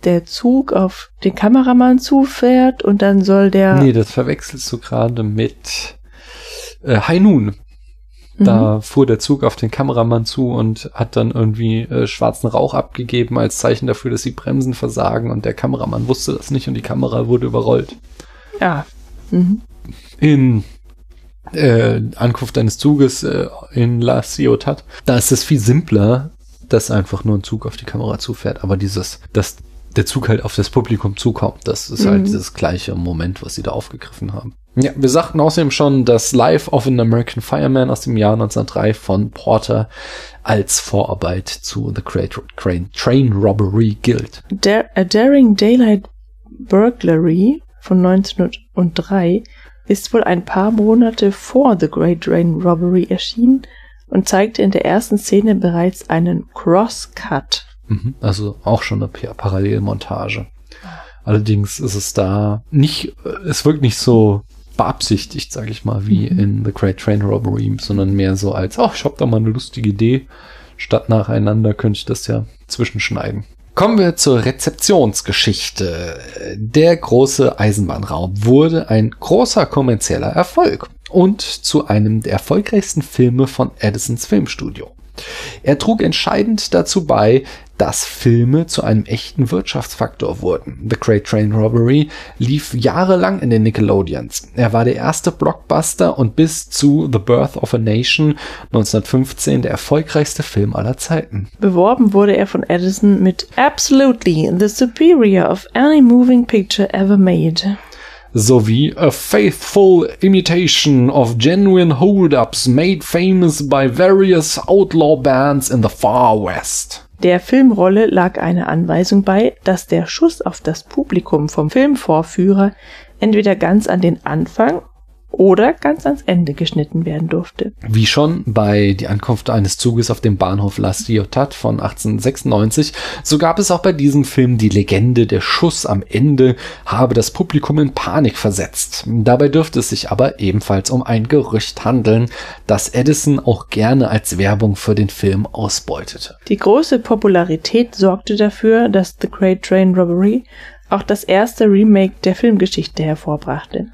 [0.04, 3.82] der Zug auf den Kameramann zufährt und dann soll der.
[3.82, 5.98] Nee, das verwechselst du gerade mit
[6.84, 7.56] äh, High Noon.
[8.40, 8.44] Mhm.
[8.46, 12.72] Da fuhr der Zug auf den Kameramann zu und hat dann irgendwie äh, schwarzen Rauch
[12.74, 16.74] abgegeben als Zeichen dafür, dass die Bremsen versagen und der Kameramann wusste das nicht und
[16.74, 17.96] die Kamera wurde überrollt.
[18.60, 18.86] Ja.
[19.30, 19.60] Mhm.
[20.18, 20.64] In
[21.52, 26.30] äh, Ankunft eines Zuges äh, in La Ciotat, da ist es viel simpler,
[26.68, 29.56] dass einfach nur ein Zug auf die Kamera zufährt, aber dieses, dass
[29.96, 32.24] der Zug halt auf das Publikum zukommt, das ist halt Mhm.
[32.24, 34.54] dieses gleiche Moment, was sie da aufgegriffen haben.
[34.76, 38.94] Ja, wir sagten außerdem schon, dass Life of an American Fireman aus dem Jahr 1903
[38.94, 39.88] von Porter
[40.44, 42.38] als Vorarbeit zu The Great
[42.94, 44.42] Train, Robbery gilt.
[44.50, 46.08] Der, A Daring Daylight
[46.70, 49.42] Burglary von 1903
[49.86, 53.62] ist wohl ein paar Monate vor The Great Train Robbery erschienen
[54.06, 57.66] und zeigte in der ersten Szene bereits einen Crosscut.
[57.88, 60.46] Mhm, Also auch schon eine Pa- Parallelmontage.
[61.24, 64.42] Allerdings ist es da nicht, äh, es wirkt nicht so
[64.80, 66.38] beabsichtigt, sage ich mal, wie Mhm.
[66.38, 69.50] in The Great Train Robbery, sondern mehr so als, ach, ich hab da mal eine
[69.50, 70.26] lustige Idee.
[70.78, 73.44] Statt nacheinander könnte ich das ja zwischenschneiden.
[73.74, 76.18] Kommen wir zur Rezeptionsgeschichte.
[76.56, 83.70] Der große Eisenbahnraum wurde ein großer kommerzieller Erfolg und zu einem der erfolgreichsten Filme von
[83.80, 84.90] Edisons Filmstudio.
[85.62, 87.44] Er trug entscheidend dazu bei,
[87.80, 90.86] dass Filme zu einem echten Wirtschaftsfaktor wurden.
[90.90, 94.48] The Great Train Robbery lief jahrelang in den Nickelodeons.
[94.54, 99.70] Er war der erste Blockbuster und bis zu The Birth of a Nation 1915 der
[99.70, 101.48] erfolgreichste Film aller Zeiten.
[101.58, 107.78] Beworben wurde er von Edison mit Absolutely the superior of any moving picture ever made.
[108.34, 115.88] Sowie A Faithful Imitation of Genuine Hold-Ups Made Famous by Various Outlaw Bands in the
[115.88, 117.06] Far West.
[117.22, 122.72] Der Filmrolle lag eine Anweisung bei, dass der Schuss auf das Publikum vom Filmvorführer
[123.18, 124.82] entweder ganz an den Anfang
[125.30, 127.72] oder ganz ans Ende geschnitten werden durfte.
[127.86, 133.38] Wie schon bei die Ankunft eines Zuges auf dem Bahnhof La Ciotat von 1896, so
[133.38, 137.78] gab es auch bei diesem Film die Legende, der Schuss am Ende habe das Publikum
[137.78, 139.04] in Panik versetzt.
[139.06, 142.26] Dabei dürfte es sich aber ebenfalls um ein Gerücht handeln,
[142.66, 146.36] das Edison auch gerne als Werbung für den Film ausbeutete.
[146.48, 150.44] Die große Popularität sorgte dafür, dass The Great Train Robbery
[150.88, 153.86] auch das erste Remake der Filmgeschichte hervorbrachte.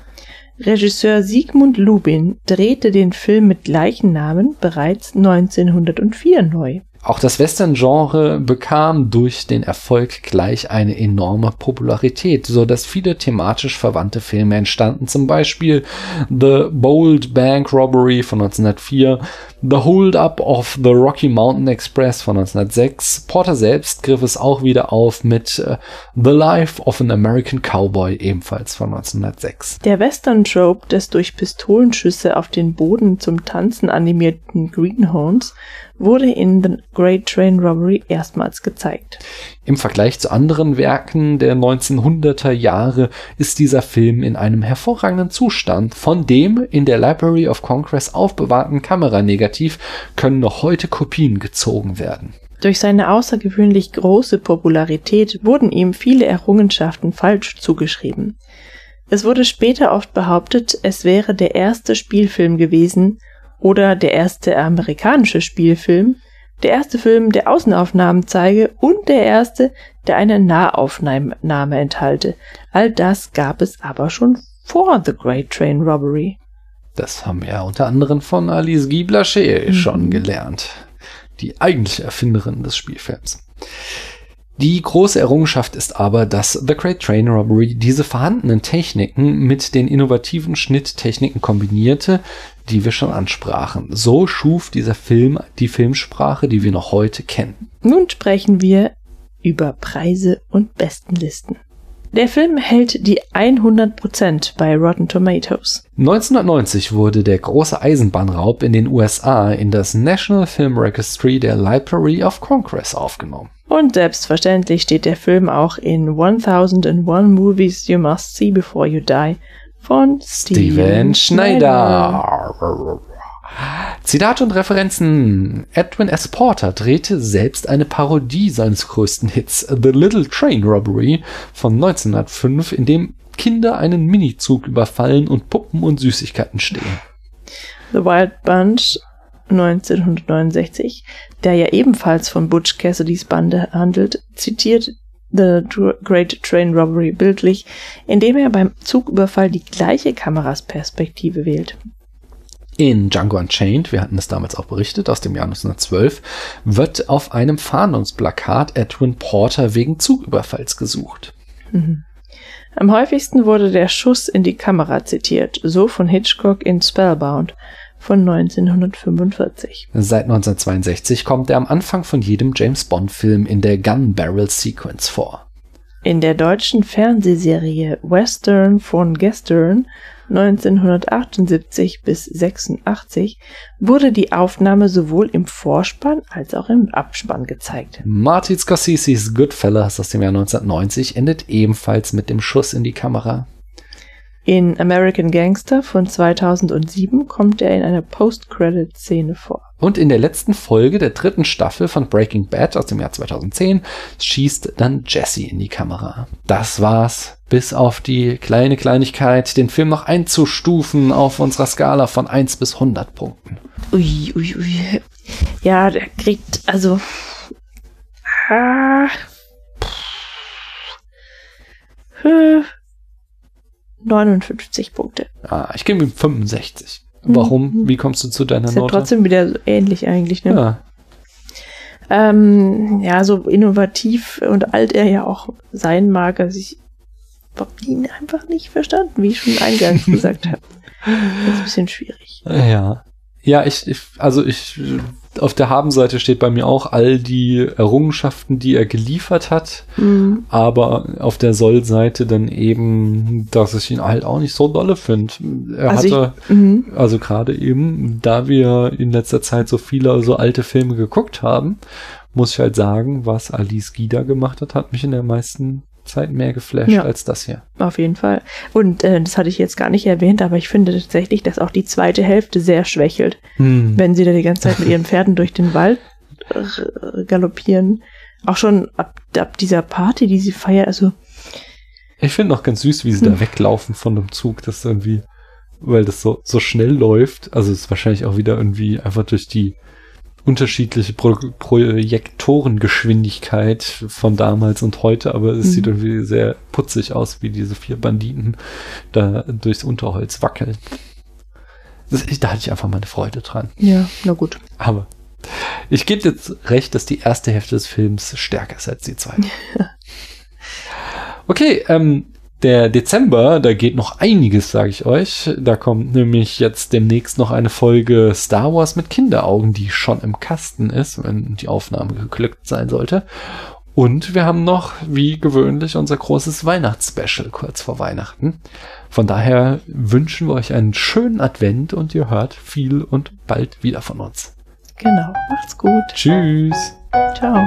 [0.59, 6.81] Regisseur Sigmund Lubin drehte den Film mit gleichen Namen bereits 1904 neu.
[7.07, 13.79] Auch das Western-Genre bekam durch den Erfolg gleich eine enorme Popularität, so dass viele thematisch
[13.79, 15.85] verwandte Filme entstanden, zum Beispiel
[16.29, 19.21] The Bold Bank Robbery von 1904,
[19.69, 23.25] The Hold Up of the Rocky Mountain Express von 1906.
[23.27, 25.75] Porter selbst griff es auch wieder auf mit uh,
[26.15, 29.81] The Life of an American Cowboy ebenfalls von 1906.
[29.81, 35.53] Der Western-Trope des durch Pistolenschüsse auf den Boden zum Tanzen animierten Greenhorns
[35.99, 39.19] wurde in The Great Train Robbery erstmals gezeigt.
[39.67, 45.97] Im Vergleich zu anderen Werken der 1900er Jahre ist dieser Film in einem hervorragenden Zustand.
[45.97, 49.81] Von dem in der Library of Congress aufbewahrten Kameranegativ
[50.15, 52.33] können noch heute Kopien gezogen werden.
[52.61, 58.39] Durch seine außergewöhnlich große Popularität wurden ihm viele Errungenschaften falsch zugeschrieben.
[59.11, 63.19] Es wurde später oft behauptet, es wäre der erste Spielfilm gewesen,
[63.59, 66.17] oder der erste amerikanische Spielfilm,
[66.63, 69.73] der erste Film, der Außenaufnahmen zeige und der erste,
[70.07, 72.35] der eine Nahaufnahme enthalte.
[72.73, 76.39] All das gab es aber schon vor The Great Train Robbery.
[76.95, 79.73] Das haben wir ja unter anderem von Alice Guy Blaché mhm.
[79.75, 80.71] schon gelernt.
[81.41, 83.47] Die eigentliche Erfinderin des Spielfilms.
[84.59, 89.87] Die große Errungenschaft ist aber, dass The Great Train Robbery diese vorhandenen Techniken mit den
[89.87, 92.21] innovativen Schnitttechniken kombinierte,
[92.71, 93.89] die wir schon ansprachen.
[93.91, 97.71] So schuf dieser Film die Filmsprache, die wir noch heute kennen.
[97.83, 98.93] Nun sprechen wir
[99.43, 101.57] über Preise und Bestenlisten.
[102.13, 105.85] Der Film hält die 100% bei Rotten Tomatoes.
[105.99, 112.25] 1990 wurde der große Eisenbahnraub in den USA in das National Film Registry der Library
[112.25, 113.51] of Congress aufgenommen.
[113.79, 119.37] Und selbstverständlich steht der Film auch in 1001 Movies You Must See Before You Die
[119.79, 122.55] von Steven Schneider.
[124.03, 125.67] Zitate und Referenzen.
[125.75, 126.27] Edwin S.
[126.29, 131.23] Porter drehte selbst eine Parodie seines größten Hits, The Little Train Robbery
[131.53, 136.99] von 1905, in dem Kinder einen Minizug überfallen und Puppen und Süßigkeiten stehlen.
[137.93, 138.99] The Wild Bunch
[139.51, 141.05] 1969,
[141.47, 144.91] der ja ebenfalls von Butch Cassidys Bande handelt, zitiert
[145.31, 145.61] The
[146.03, 147.65] Great Train Robbery bildlich,
[148.09, 151.79] indem er beim Zugüberfall die gleiche Kamerasperspektive wählt.
[152.77, 156.21] In Django Unchained, wir hatten es damals auch berichtet, aus dem Jahr 1912,
[156.65, 161.33] wird auf einem Fahndungsplakat Edwin Porter wegen Zugüberfalls gesucht.
[161.71, 162.03] Mhm.
[162.75, 167.55] Am häufigsten wurde der Schuss in die Kamera zitiert, so von Hitchcock in Spellbound
[168.07, 169.89] von 1945.
[169.93, 175.09] Seit 1962 kommt er am Anfang von jedem James Bond-Film in der Gun Barrel Sequence
[175.09, 175.47] vor.
[176.05, 179.89] In der deutschen Fernsehserie Western von Gestern
[180.29, 183.39] 1978 bis 86
[183.81, 188.03] wurde die Aufnahme sowohl im Vorspann als auch im Abspann gezeigt.
[188.05, 193.49] Martin Scorsese's Goodfellas aus dem Jahr 1990 endet ebenfalls mit dem Schuss in die Kamera.
[194.47, 199.61] In American Gangster von 2007 kommt er in einer Post-Credit-Szene vor.
[199.79, 203.83] Und in der letzten Folge der dritten Staffel von Breaking Bad aus dem Jahr 2010
[204.21, 206.29] schießt dann Jesse in die Kamera.
[206.47, 207.39] Das war's.
[207.49, 212.75] Bis auf die kleine Kleinigkeit, den Film noch einzustufen auf unserer Skala von 1 bis
[212.75, 213.59] 100 Punkten.
[213.93, 215.03] Ui, ui, ui.
[215.63, 217.01] Ja, der kriegt, also.
[218.49, 219.09] Ah,
[224.07, 225.27] 59 Punkte.
[225.43, 227.03] Ah, ich gebe ihm 65.
[227.23, 227.73] Warum?
[227.73, 227.89] Mhm.
[227.89, 228.93] Wie kommst du zu deiner ist Note?
[228.93, 230.53] Ja trotzdem wieder so ähnlich eigentlich, ne?
[230.53, 230.79] Ja.
[232.09, 236.79] Ähm, ja, so innovativ und alt er ja auch sein mag, also ich
[237.59, 240.61] habe ihn einfach nicht verstanden, wie ich schon eingangs gesagt habe.
[241.05, 242.45] Das ist ein bisschen schwierig.
[242.47, 243.05] Ja.
[243.43, 244.81] Ja, ich, ich also ich
[245.43, 250.45] auf der Habenseite steht bei mir auch all die Errungenschaften, die er geliefert hat, Mhm.
[250.49, 255.35] aber auf der Soll-Seite dann eben, dass ich ihn halt auch nicht so dolle finde.
[255.77, 256.85] Er Also ich- hatte, Mhm.
[256.97, 261.79] also gerade eben, da wir in letzter Zeit so viele so alte Filme geguckt haben,
[262.35, 266.33] muss ich halt sagen, was Alice Gida gemacht hat, hat mich in der meisten Zeit
[266.33, 267.03] mehr geflasht Ja.
[267.03, 267.63] als das hier.
[267.79, 268.43] Auf jeden Fall.
[268.73, 271.71] Und äh, das hatte ich jetzt gar nicht erwähnt, aber ich finde tatsächlich, dass auch
[271.71, 273.39] die zweite Hälfte sehr schwächelt.
[273.57, 273.99] Hm.
[273.99, 275.99] Wenn sie da die ganze Zeit mit ihren Pferden durch den Wald
[276.55, 278.03] äh, galoppieren.
[278.47, 281.13] Auch schon ab, ab dieser Party, die sie feiern, also
[282.21, 283.33] Ich finde noch ganz süß, wie sie Hm.
[283.35, 285.23] da weglaufen von dem Zug, das irgendwie,
[285.81, 287.53] weil das so, so schnell läuft.
[287.55, 289.75] Also es ist wahrscheinlich auch wieder irgendwie einfach durch die
[290.47, 295.71] unterschiedliche Pro Projektorengeschwindigkeit von damals und heute, aber es Mhm.
[295.71, 298.57] sieht irgendwie sehr putzig aus, wie diese vier Banditen
[299.13, 300.77] da durchs Unterholz wackeln.
[302.11, 303.69] Das, da hatte ich einfach meine Freude dran.
[303.77, 304.59] ja, na gut.
[304.79, 305.07] Aber
[305.91, 309.49] ich gebe jetzt recht, dass die erste Hälfte des Films stärker ist als die zweite.
[311.49, 312.27] Okay, ähm,
[312.63, 315.51] der Dezember, da geht noch einiges, sage ich euch.
[315.59, 320.41] Da kommt nämlich jetzt demnächst noch eine Folge Star Wars mit Kinderaugen, die schon im
[320.41, 323.25] Kasten ist, wenn die Aufnahme geglückt sein sollte.
[323.95, 328.61] Und wir haben noch, wie gewöhnlich, unser großes Weihnachtsspecial kurz vor Weihnachten.
[329.09, 334.03] Von daher wünschen wir euch einen schönen Advent und ihr hört viel und bald wieder
[334.03, 334.55] von uns.
[334.99, 335.33] Genau.
[335.51, 336.03] Macht's gut.
[336.15, 336.95] Tschüss.
[337.35, 337.67] Ciao.